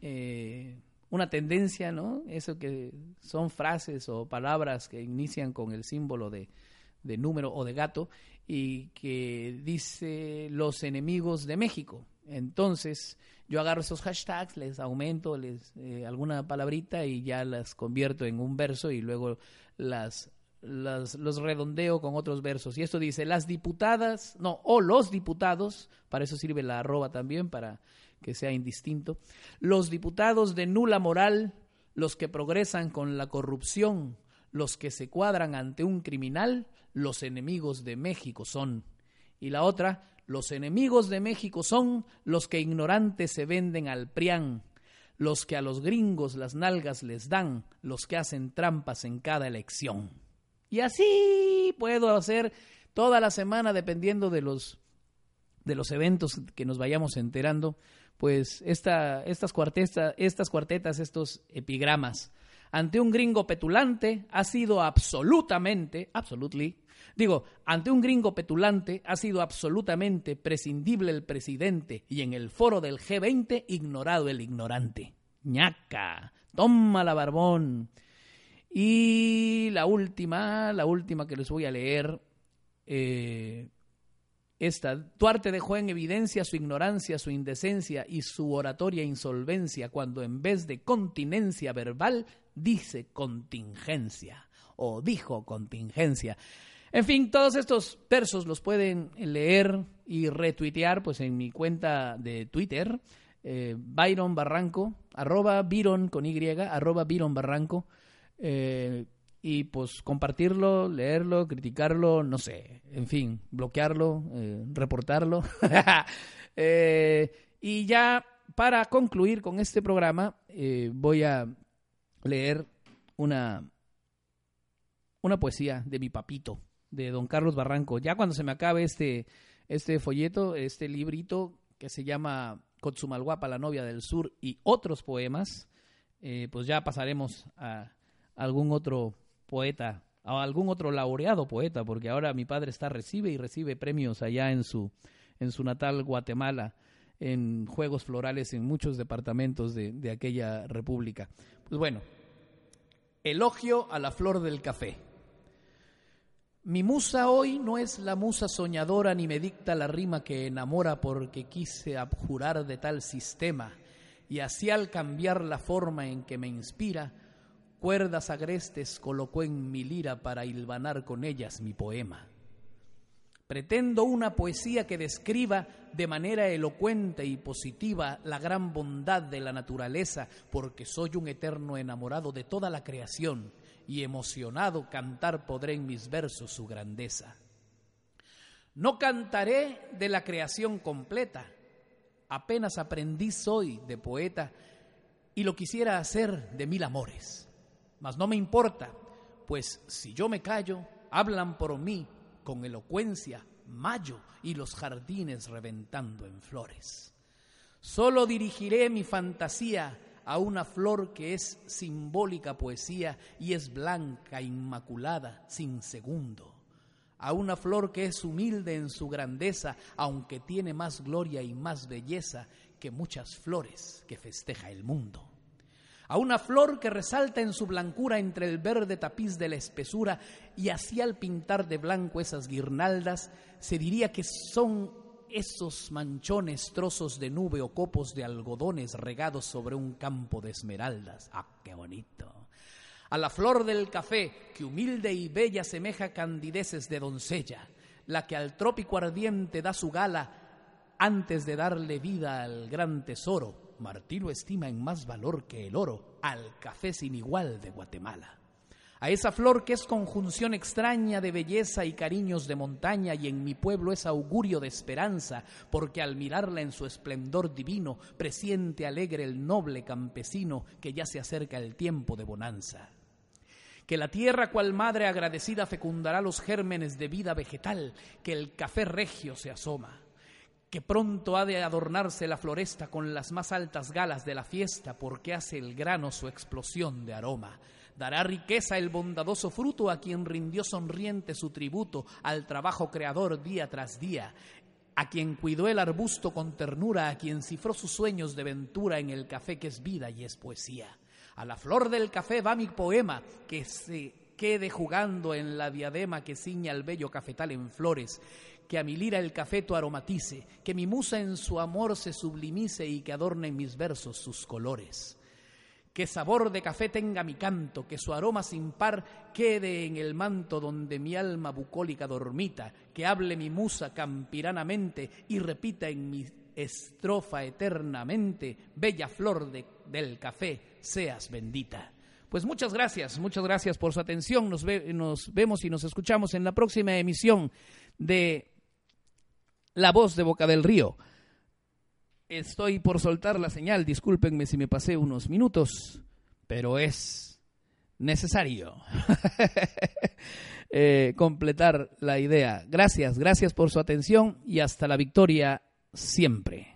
eh, 0.00 0.78
una 1.10 1.28
tendencia, 1.28 1.90
¿no? 1.90 2.22
Eso 2.28 2.60
que 2.60 2.92
son 3.20 3.50
frases 3.50 4.08
o 4.08 4.26
palabras 4.26 4.88
que 4.88 5.02
inician 5.02 5.52
con 5.52 5.72
el 5.72 5.82
símbolo 5.82 6.30
de, 6.30 6.48
de 7.02 7.18
número 7.18 7.52
o 7.52 7.64
de 7.64 7.72
gato 7.72 8.08
y 8.46 8.86
que 8.90 9.60
dice 9.64 10.46
los 10.52 10.84
enemigos 10.84 11.44
de 11.44 11.56
México. 11.56 12.06
Entonces, 12.28 13.18
yo 13.48 13.60
agarro 13.60 13.80
esos 13.80 14.00
hashtags, 14.00 14.56
les 14.56 14.78
aumento 14.78 15.36
les 15.36 15.72
eh, 15.76 16.06
alguna 16.06 16.46
palabrita 16.46 17.04
y 17.04 17.22
ya 17.22 17.44
las 17.44 17.74
convierto 17.74 18.24
en 18.26 18.38
un 18.38 18.56
verso 18.56 18.92
y 18.92 19.00
luego 19.00 19.38
las 19.76 20.30
los 20.64 21.36
redondeo 21.36 22.00
con 22.00 22.14
otros 22.14 22.42
versos. 22.42 22.78
Y 22.78 22.82
esto 22.82 22.98
dice, 22.98 23.24
las 23.24 23.46
diputadas, 23.46 24.36
no, 24.38 24.60
o 24.64 24.80
los 24.80 25.10
diputados, 25.10 25.90
para 26.08 26.24
eso 26.24 26.36
sirve 26.36 26.62
la 26.62 26.80
arroba 26.80 27.10
también, 27.10 27.50
para 27.50 27.80
que 28.20 28.34
sea 28.34 28.52
indistinto, 28.52 29.18
los 29.60 29.90
diputados 29.90 30.54
de 30.54 30.66
nula 30.66 30.98
moral, 30.98 31.54
los 31.94 32.16
que 32.16 32.28
progresan 32.28 32.90
con 32.90 33.18
la 33.18 33.26
corrupción, 33.28 34.16
los 34.50 34.76
que 34.76 34.90
se 34.90 35.10
cuadran 35.10 35.54
ante 35.54 35.84
un 35.84 36.00
criminal, 36.00 36.66
los 36.92 37.22
enemigos 37.22 37.84
de 37.84 37.96
México 37.96 38.44
son. 38.44 38.84
Y 39.40 39.50
la 39.50 39.62
otra, 39.62 40.10
los 40.26 40.52
enemigos 40.52 41.08
de 41.10 41.20
México 41.20 41.62
son 41.62 42.06
los 42.24 42.48
que 42.48 42.60
ignorantes 42.60 43.30
se 43.30 43.46
venden 43.46 43.88
al 43.88 44.08
prián, 44.08 44.62
los 45.18 45.44
que 45.44 45.56
a 45.56 45.62
los 45.62 45.80
gringos 45.80 46.34
las 46.34 46.54
nalgas 46.54 47.02
les 47.02 47.28
dan, 47.28 47.64
los 47.82 48.06
que 48.06 48.16
hacen 48.16 48.52
trampas 48.52 49.04
en 49.04 49.20
cada 49.20 49.46
elección. 49.46 50.23
Y 50.74 50.80
así 50.80 51.72
puedo 51.78 52.16
hacer 52.16 52.52
toda 52.94 53.20
la 53.20 53.30
semana 53.30 53.72
dependiendo 53.72 54.28
de 54.28 54.42
los 54.42 54.80
de 55.64 55.76
los 55.76 55.92
eventos 55.92 56.40
que 56.56 56.64
nos 56.64 56.78
vayamos 56.78 57.16
enterando, 57.16 57.78
pues 58.18 58.60
esta, 58.66 59.22
estas, 59.22 59.52
cuartetas, 59.52 60.14
estas 60.18 60.50
cuartetas, 60.50 60.98
estos 60.98 61.44
epigramas, 61.48 62.32
ante 62.72 62.98
un 62.98 63.12
gringo 63.12 63.46
petulante 63.46 64.26
ha 64.32 64.42
sido 64.42 64.82
absolutamente, 64.82 66.10
absolutely, 66.12 66.76
digo, 67.14 67.44
ante 67.64 67.92
un 67.92 68.00
gringo 68.00 68.34
petulante 68.34 69.00
ha 69.06 69.14
sido 69.14 69.42
absolutamente 69.42 70.34
prescindible 70.34 71.12
el 71.12 71.22
presidente 71.22 72.04
y 72.08 72.22
en 72.22 72.32
el 72.32 72.50
foro 72.50 72.80
del 72.80 72.98
G20 72.98 73.64
ignorado 73.68 74.28
el 74.28 74.40
ignorante. 74.40 75.14
ñaca, 75.44 76.32
toma 76.52 77.04
la 77.04 77.14
barbón. 77.14 77.90
Y 78.76 79.70
la 79.70 79.86
última, 79.86 80.72
la 80.72 80.84
última 80.84 81.28
que 81.28 81.36
les 81.36 81.48
voy 81.48 81.64
a 81.64 81.70
leer, 81.70 82.20
eh, 82.86 83.68
esta. 84.58 84.96
Duarte 84.96 85.52
dejó 85.52 85.76
en 85.76 85.90
evidencia 85.90 86.44
su 86.44 86.56
ignorancia, 86.56 87.20
su 87.20 87.30
indecencia 87.30 88.04
y 88.08 88.22
su 88.22 88.52
oratoria 88.52 89.04
insolvencia 89.04 89.90
cuando 89.90 90.24
en 90.24 90.42
vez 90.42 90.66
de 90.66 90.82
continencia 90.82 91.72
verbal 91.72 92.26
dice 92.54 93.06
contingencia. 93.12 94.48
o 94.76 95.00
dijo 95.00 95.44
contingencia. 95.44 96.36
En 96.90 97.04
fin, 97.04 97.30
todos 97.30 97.54
estos 97.54 97.96
versos 98.10 98.44
los 98.44 98.60
pueden 98.60 99.12
leer 99.16 99.84
y 100.04 100.28
retuitear 100.28 101.00
pues 101.00 101.20
en 101.20 101.36
mi 101.36 101.52
cuenta 101.52 102.16
de 102.18 102.46
Twitter, 102.46 103.00
eh, 103.44 103.76
Byron 103.78 104.34
Barranco, 104.34 104.94
arroba 105.14 105.62
Byron 105.62 106.08
con 106.08 106.26
Y, 106.26 106.48
arroba 106.48 107.04
Byron 107.04 107.34
Barranco. 107.34 107.86
Eh, 108.38 109.06
y 109.42 109.64
pues 109.64 110.02
compartirlo, 110.02 110.88
leerlo, 110.88 111.46
criticarlo, 111.46 112.22
no 112.22 112.38
sé, 112.38 112.82
en 112.92 113.06
fin, 113.06 113.40
bloquearlo, 113.50 114.24
eh, 114.34 114.64
reportarlo. 114.72 115.42
Eh, 116.56 117.32
y 117.60 117.84
ya 117.84 118.24
para 118.54 118.84
concluir 118.84 119.42
con 119.42 119.58
este 119.58 119.82
programa, 119.82 120.36
voy 120.92 121.24
a 121.24 121.48
leer 122.22 122.64
una, 123.16 123.68
una 125.20 125.40
poesía 125.40 125.82
de 125.84 125.98
mi 125.98 126.10
papito, 126.10 126.60
de 126.92 127.10
don 127.10 127.26
Carlos 127.26 127.56
Barranco. 127.56 127.98
Ya 127.98 128.14
cuando 128.14 128.36
se 128.36 128.44
me 128.44 128.52
acabe 128.52 128.84
este, 128.84 129.26
este 129.66 129.98
folleto, 129.98 130.54
este 130.54 130.88
librito 130.88 131.58
que 131.76 131.88
se 131.88 132.04
llama 132.04 132.62
Cotzumalguapa, 132.80 133.48
la 133.48 133.58
novia 133.58 133.82
del 133.82 134.00
sur, 134.00 134.32
y 134.40 134.60
otros 134.62 135.02
poemas, 135.02 135.68
pues 136.52 136.68
ya 136.68 136.84
pasaremos 136.84 137.46
a 137.56 137.90
algún 138.36 138.72
otro 138.72 139.14
poeta, 139.46 140.02
a 140.22 140.42
algún 140.42 140.68
otro 140.68 140.90
laureado 140.90 141.46
poeta, 141.46 141.84
porque 141.84 142.08
ahora 142.08 142.32
mi 142.34 142.44
padre 142.44 142.70
está 142.70 142.88
recibe 142.88 143.30
y 143.30 143.36
recibe 143.36 143.76
premios 143.76 144.22
allá 144.22 144.50
en 144.50 144.64
su 144.64 144.90
en 145.40 145.52
su 145.52 145.64
natal 145.64 146.04
Guatemala 146.04 146.74
en 147.20 147.66
juegos 147.66 148.04
florales 148.04 148.54
en 148.54 148.64
muchos 148.64 148.96
departamentos 148.96 149.74
de, 149.74 149.92
de 149.92 150.10
aquella 150.10 150.66
república. 150.66 151.28
Pues 151.68 151.78
bueno, 151.78 152.00
elogio 153.22 153.90
a 153.92 153.98
la 153.98 154.10
flor 154.10 154.40
del 154.40 154.60
café. 154.60 154.96
Mi 156.64 156.82
musa 156.82 157.28
hoy 157.28 157.58
no 157.58 157.78
es 157.78 157.98
la 157.98 158.16
musa 158.16 158.48
soñadora 158.48 159.14
ni 159.14 159.28
me 159.28 159.38
dicta 159.38 159.74
la 159.74 159.86
rima 159.86 160.24
que 160.24 160.46
enamora 160.46 161.00
porque 161.00 161.44
quise 161.44 161.98
abjurar 161.98 162.64
de 162.66 162.78
tal 162.78 163.02
sistema 163.02 163.72
y 164.28 164.40
así 164.40 164.70
al 164.70 164.90
cambiar 164.90 165.44
la 165.44 165.58
forma 165.58 166.06
en 166.08 166.22
que 166.22 166.38
me 166.38 166.48
inspira, 166.48 167.12
cuerdas 167.84 168.30
agrestes 168.30 168.98
colocó 168.98 169.42
en 169.42 169.70
mi 169.70 169.84
lira 169.84 170.22
para 170.22 170.46
hilvanar 170.46 171.04
con 171.04 171.22
ellas 171.22 171.60
mi 171.60 171.74
poema. 171.74 172.26
Pretendo 173.46 174.04
una 174.04 174.34
poesía 174.34 174.86
que 174.86 174.96
describa 174.96 175.68
de 175.92 176.06
manera 176.06 176.48
elocuente 176.48 177.26
y 177.26 177.36
positiva 177.36 178.20
la 178.24 178.38
gran 178.38 178.72
bondad 178.72 179.20
de 179.20 179.38
la 179.40 179.52
naturaleza, 179.52 180.30
porque 180.50 180.86
soy 180.86 181.10
un 181.16 181.28
eterno 181.28 181.76
enamorado 181.76 182.32
de 182.32 182.44
toda 182.44 182.70
la 182.70 182.82
creación 182.82 183.52
y 183.86 184.02
emocionado 184.02 184.88
cantar 184.88 185.44
podré 185.44 185.74
en 185.74 185.84
mis 185.84 186.08
versos 186.08 186.52
su 186.52 186.66
grandeza. 186.66 187.36
No 188.74 188.98
cantaré 188.98 189.90
de 189.92 190.08
la 190.08 190.24
creación 190.24 190.78
completa, 190.78 191.44
apenas 192.30 192.78
aprendí 192.78 193.30
soy 193.30 193.78
de 193.86 193.98
poeta 193.98 194.52
y 195.34 195.42
lo 195.42 195.54
quisiera 195.54 195.98
hacer 195.98 196.48
de 196.52 196.66
mil 196.66 196.82
amores 196.82 197.43
mas 198.04 198.18
no 198.18 198.26
me 198.26 198.36
importa, 198.36 198.92
pues 199.46 199.80
si 199.86 200.12
yo 200.12 200.28
me 200.28 200.42
callo, 200.42 200.86
hablan 201.10 201.56
por 201.56 201.78
mí 201.78 202.06
con 202.42 202.62
elocuencia 202.62 203.42
mayo 203.66 204.20
y 204.42 204.52
los 204.52 204.74
jardines 204.74 205.48
reventando 205.48 206.26
en 206.26 206.42
flores. 206.42 207.14
Solo 207.80 208.26
dirigiré 208.26 208.90
mi 208.90 209.04
fantasía 209.04 209.98
a 210.26 210.36
una 210.36 210.66
flor 210.66 211.14
que 211.14 211.32
es 211.32 211.58
simbólica 211.64 212.58
poesía 212.58 213.16
y 213.40 213.54
es 213.54 213.72
blanca, 213.72 214.42
inmaculada, 214.42 215.42
sin 215.48 215.80
segundo. 215.80 216.54
A 217.16 217.32
una 217.32 217.56
flor 217.56 217.90
que 217.90 218.04
es 218.04 218.22
humilde 218.22 218.74
en 218.74 218.90
su 218.90 219.08
grandeza, 219.08 219.78
aunque 219.96 220.40
tiene 220.40 220.74
más 220.74 221.00
gloria 221.00 221.40
y 221.40 221.54
más 221.54 221.88
belleza 221.88 222.48
que 222.78 222.90
muchas 222.90 223.34
flores 223.34 224.04
que 224.06 224.18
festeja 224.18 224.70
el 224.70 224.84
mundo 224.84 225.30
a 226.08 226.18
una 226.18 226.38
flor 226.38 226.78
que 226.78 226.90
resalta 226.90 227.40
en 227.40 227.52
su 227.52 227.66
blancura 227.66 228.18
entre 228.18 228.48
el 228.48 228.58
verde 228.58 228.96
tapiz 228.96 229.38
de 229.38 229.48
la 229.48 229.56
espesura 229.56 230.18
y 230.56 230.68
así 230.68 231.00
al 231.00 231.16
pintar 231.18 231.66
de 231.66 231.78
blanco 231.78 232.20
esas 232.20 232.46
guirnaldas, 232.46 233.30
se 233.58 233.78
diría 233.78 234.12
que 234.12 234.22
son 234.24 234.90
esos 235.30 235.90
manchones, 235.90 236.72
trozos 236.72 237.18
de 237.18 237.30
nube 237.30 237.60
o 237.60 237.74
copos 237.74 238.14
de 238.14 238.24
algodones 238.24 238.94
regados 238.94 239.46
sobre 239.46 239.74
un 239.74 239.94
campo 239.94 240.40
de 240.40 240.50
esmeraldas. 240.50 241.28
¡Ah, 241.32 241.46
qué 241.64 241.74
bonito! 241.74 242.32
A 243.10 243.18
la 243.18 243.30
flor 243.30 243.64
del 243.64 243.90
café, 243.90 244.32
que 244.54 244.64
humilde 244.64 245.12
y 245.12 245.28
bella 245.28 245.64
semeja 245.64 246.12
candideces 246.12 246.88
de 246.88 247.00
doncella, 247.00 247.68
la 248.06 248.26
que 248.26 248.36
al 248.36 248.56
trópico 248.56 248.96
ardiente 248.96 249.62
da 249.62 249.72
su 249.72 249.90
gala 249.90 250.30
antes 250.98 251.44
de 251.46 251.56
darle 251.56 251.98
vida 251.98 252.42
al 252.42 252.68
gran 252.68 253.04
tesoro, 253.04 253.63
Martí 253.78 254.18
lo 254.18 254.30
estima 254.30 254.68
en 254.68 254.82
más 254.82 255.06
valor 255.06 255.44
que 255.44 255.66
el 255.66 255.76
oro 255.76 256.18
al 256.22 256.58
café 256.58 256.92
sin 256.92 257.14
igual 257.14 257.60
de 257.60 257.70
Guatemala. 257.70 258.38
A 259.00 259.10
esa 259.10 259.32
flor 259.32 259.64
que 259.64 259.74
es 259.74 259.84
conjunción 259.84 260.54
extraña 260.54 261.20
de 261.20 261.30
belleza 261.30 261.84
y 261.84 261.92
cariños 261.92 262.46
de 262.46 262.56
montaña 262.56 263.14
y 263.14 263.28
en 263.28 263.44
mi 263.44 263.54
pueblo 263.54 263.92
es 263.92 264.06
augurio 264.06 264.60
de 264.60 264.68
esperanza, 264.68 265.44
porque 265.70 266.00
al 266.00 266.16
mirarla 266.16 266.62
en 266.62 266.72
su 266.72 266.86
esplendor 266.86 267.54
divino 267.54 267.98
presiente 268.16 268.86
alegre 268.86 269.24
el 269.24 269.46
noble 269.46 269.84
campesino 269.84 270.64
que 270.80 270.94
ya 270.94 271.04
se 271.04 271.20
acerca 271.20 271.58
el 271.58 271.76
tiempo 271.76 272.16
de 272.16 272.24
bonanza. 272.24 272.88
Que 273.86 273.98
la 273.98 274.08
tierra 274.08 274.50
cual 274.50 274.72
madre 274.72 275.06
agradecida 275.06 275.66
fecundará 275.66 276.22
los 276.22 276.40
gérmenes 276.40 276.96
de 276.96 277.08
vida 277.08 277.34
vegetal, 277.34 277.92
que 278.22 278.32
el 278.32 278.54
café 278.54 278.86
regio 278.86 279.36
se 279.36 279.50
asoma 279.50 280.03
que 280.74 280.82
pronto 280.82 281.36
ha 281.36 281.44
de 281.46 281.62
adornarse 281.62 282.26
la 282.26 282.36
floresta 282.36 282.88
con 282.88 283.14
las 283.14 283.30
más 283.30 283.52
altas 283.52 283.92
galas 283.92 284.24
de 284.24 284.34
la 284.34 284.42
fiesta, 284.42 284.98
porque 284.98 285.32
hace 285.32 285.56
el 285.56 285.72
grano 285.76 286.10
su 286.10 286.26
explosión 286.26 287.06
de 287.06 287.14
aroma. 287.14 287.60
Dará 287.96 288.24
riqueza 288.24 288.76
el 288.76 288.88
bondadoso 288.88 289.50
fruto 289.50 289.88
a 289.88 290.00
quien 290.00 290.24
rindió 290.24 290.64
sonriente 290.64 291.36
su 291.36 291.50
tributo 291.50 292.06
al 292.24 292.44
trabajo 292.44 292.90
creador 292.90 293.40
día 293.40 293.70
tras 293.70 294.00
día, 294.00 294.34
a 294.96 295.08
quien 295.08 295.36
cuidó 295.36 295.68
el 295.68 295.78
arbusto 295.78 296.34
con 296.34 296.56
ternura, 296.56 297.08
a 297.08 297.18
quien 297.18 297.44
cifró 297.44 297.72
sus 297.72 297.92
sueños 297.92 298.34
de 298.34 298.42
ventura 298.42 298.98
en 298.98 299.10
el 299.10 299.28
café 299.28 299.60
que 299.60 299.68
es 299.68 299.80
vida 299.80 300.10
y 300.10 300.24
es 300.24 300.36
poesía. 300.36 300.88
A 301.36 301.44
la 301.44 301.56
flor 301.56 301.88
del 301.88 302.10
café 302.10 302.40
va 302.40 302.56
mi 302.56 302.66
poema, 302.66 303.22
que 303.46 303.64
se 303.64 304.12
quede 304.36 304.70
jugando 304.70 305.34
en 305.34 305.56
la 305.56 305.70
diadema 305.70 306.24
que 306.24 306.34
ciña 306.34 306.72
el 306.72 306.82
bello 306.82 307.10
cafetal 307.10 307.52
en 307.52 307.70
flores, 307.70 308.20
que 308.74 308.80
a 308.80 308.82
mi 308.82 308.96
lira 308.96 309.20
el 309.20 309.32
cafeto 309.32 309.76
aromatice, 309.76 310.48
que 310.64 310.74
mi 310.74 310.84
musa 310.84 311.20
en 311.20 311.36
su 311.36 311.60
amor 311.60 311.94
se 311.96 312.12
sublimice 312.12 312.84
y 312.84 313.02
que 313.02 313.12
adorne 313.12 313.46
en 313.46 313.54
mis 313.54 313.76
versos 313.76 314.16
sus 314.16 314.48
colores. 314.48 315.16
Que 315.92 316.08
sabor 316.08 316.50
de 316.50 316.60
café 316.60 316.88
tenga 316.88 317.22
mi 317.22 317.34
canto, 317.34 317.86
que 317.86 317.98
su 317.98 318.12
aroma 318.12 318.42
sin 318.42 318.72
par 318.72 319.30
quede 319.32 319.84
en 319.84 319.96
el 319.96 320.12
manto 320.12 320.58
donde 320.58 320.98
mi 320.98 321.14
alma 321.14 321.52
bucólica 321.52 322.08
dormita, 322.08 322.72
que 322.92 323.06
hable 323.06 323.36
mi 323.36 323.48
musa 323.48 323.94
campiranamente 323.94 325.08
y 325.28 325.38
repita 325.38 325.88
en 325.88 326.10
mi 326.10 326.26
estrofa 326.56 327.44
eternamente, 327.44 328.56
bella 328.74 329.06
flor 329.06 329.52
de, 329.52 329.64
del 329.86 330.18
café, 330.18 330.78
seas 330.80 331.30
bendita. 331.30 331.92
Pues 332.28 332.44
muchas 332.44 332.74
gracias, 332.74 333.20
muchas 333.20 333.44
gracias 333.44 333.78
por 333.78 333.92
su 333.92 334.00
atención. 334.00 334.50
Nos 334.50 334.64
vemos 334.64 335.64
y 335.64 335.70
nos 335.70 335.84
escuchamos 335.84 336.34
en 336.34 336.42
la 336.42 336.50
próxima 336.50 336.98
emisión 336.98 337.52
de 337.98 338.53
la 339.74 339.92
voz 339.92 340.16
de 340.16 340.22
Boca 340.22 340.46
del 340.46 340.62
Río. 340.64 340.96
Estoy 342.28 342.78
por 342.78 343.00
soltar 343.00 343.38
la 343.38 343.50
señal, 343.50 343.84
discúlpenme 343.84 344.46
si 344.46 344.56
me 344.56 344.68
pasé 344.68 344.96
unos 344.96 345.28
minutos, 345.28 346.02
pero 346.46 346.78
es 346.78 347.40
necesario 347.98 348.76
eh, 350.70 351.12
completar 351.16 351.90
la 352.00 352.18
idea. 352.18 352.64
Gracias, 352.68 353.18
gracias 353.18 353.52
por 353.52 353.70
su 353.70 353.78
atención 353.78 354.38
y 354.44 354.60
hasta 354.60 354.88
la 354.88 354.96
victoria 354.96 355.62
siempre. 355.92 356.73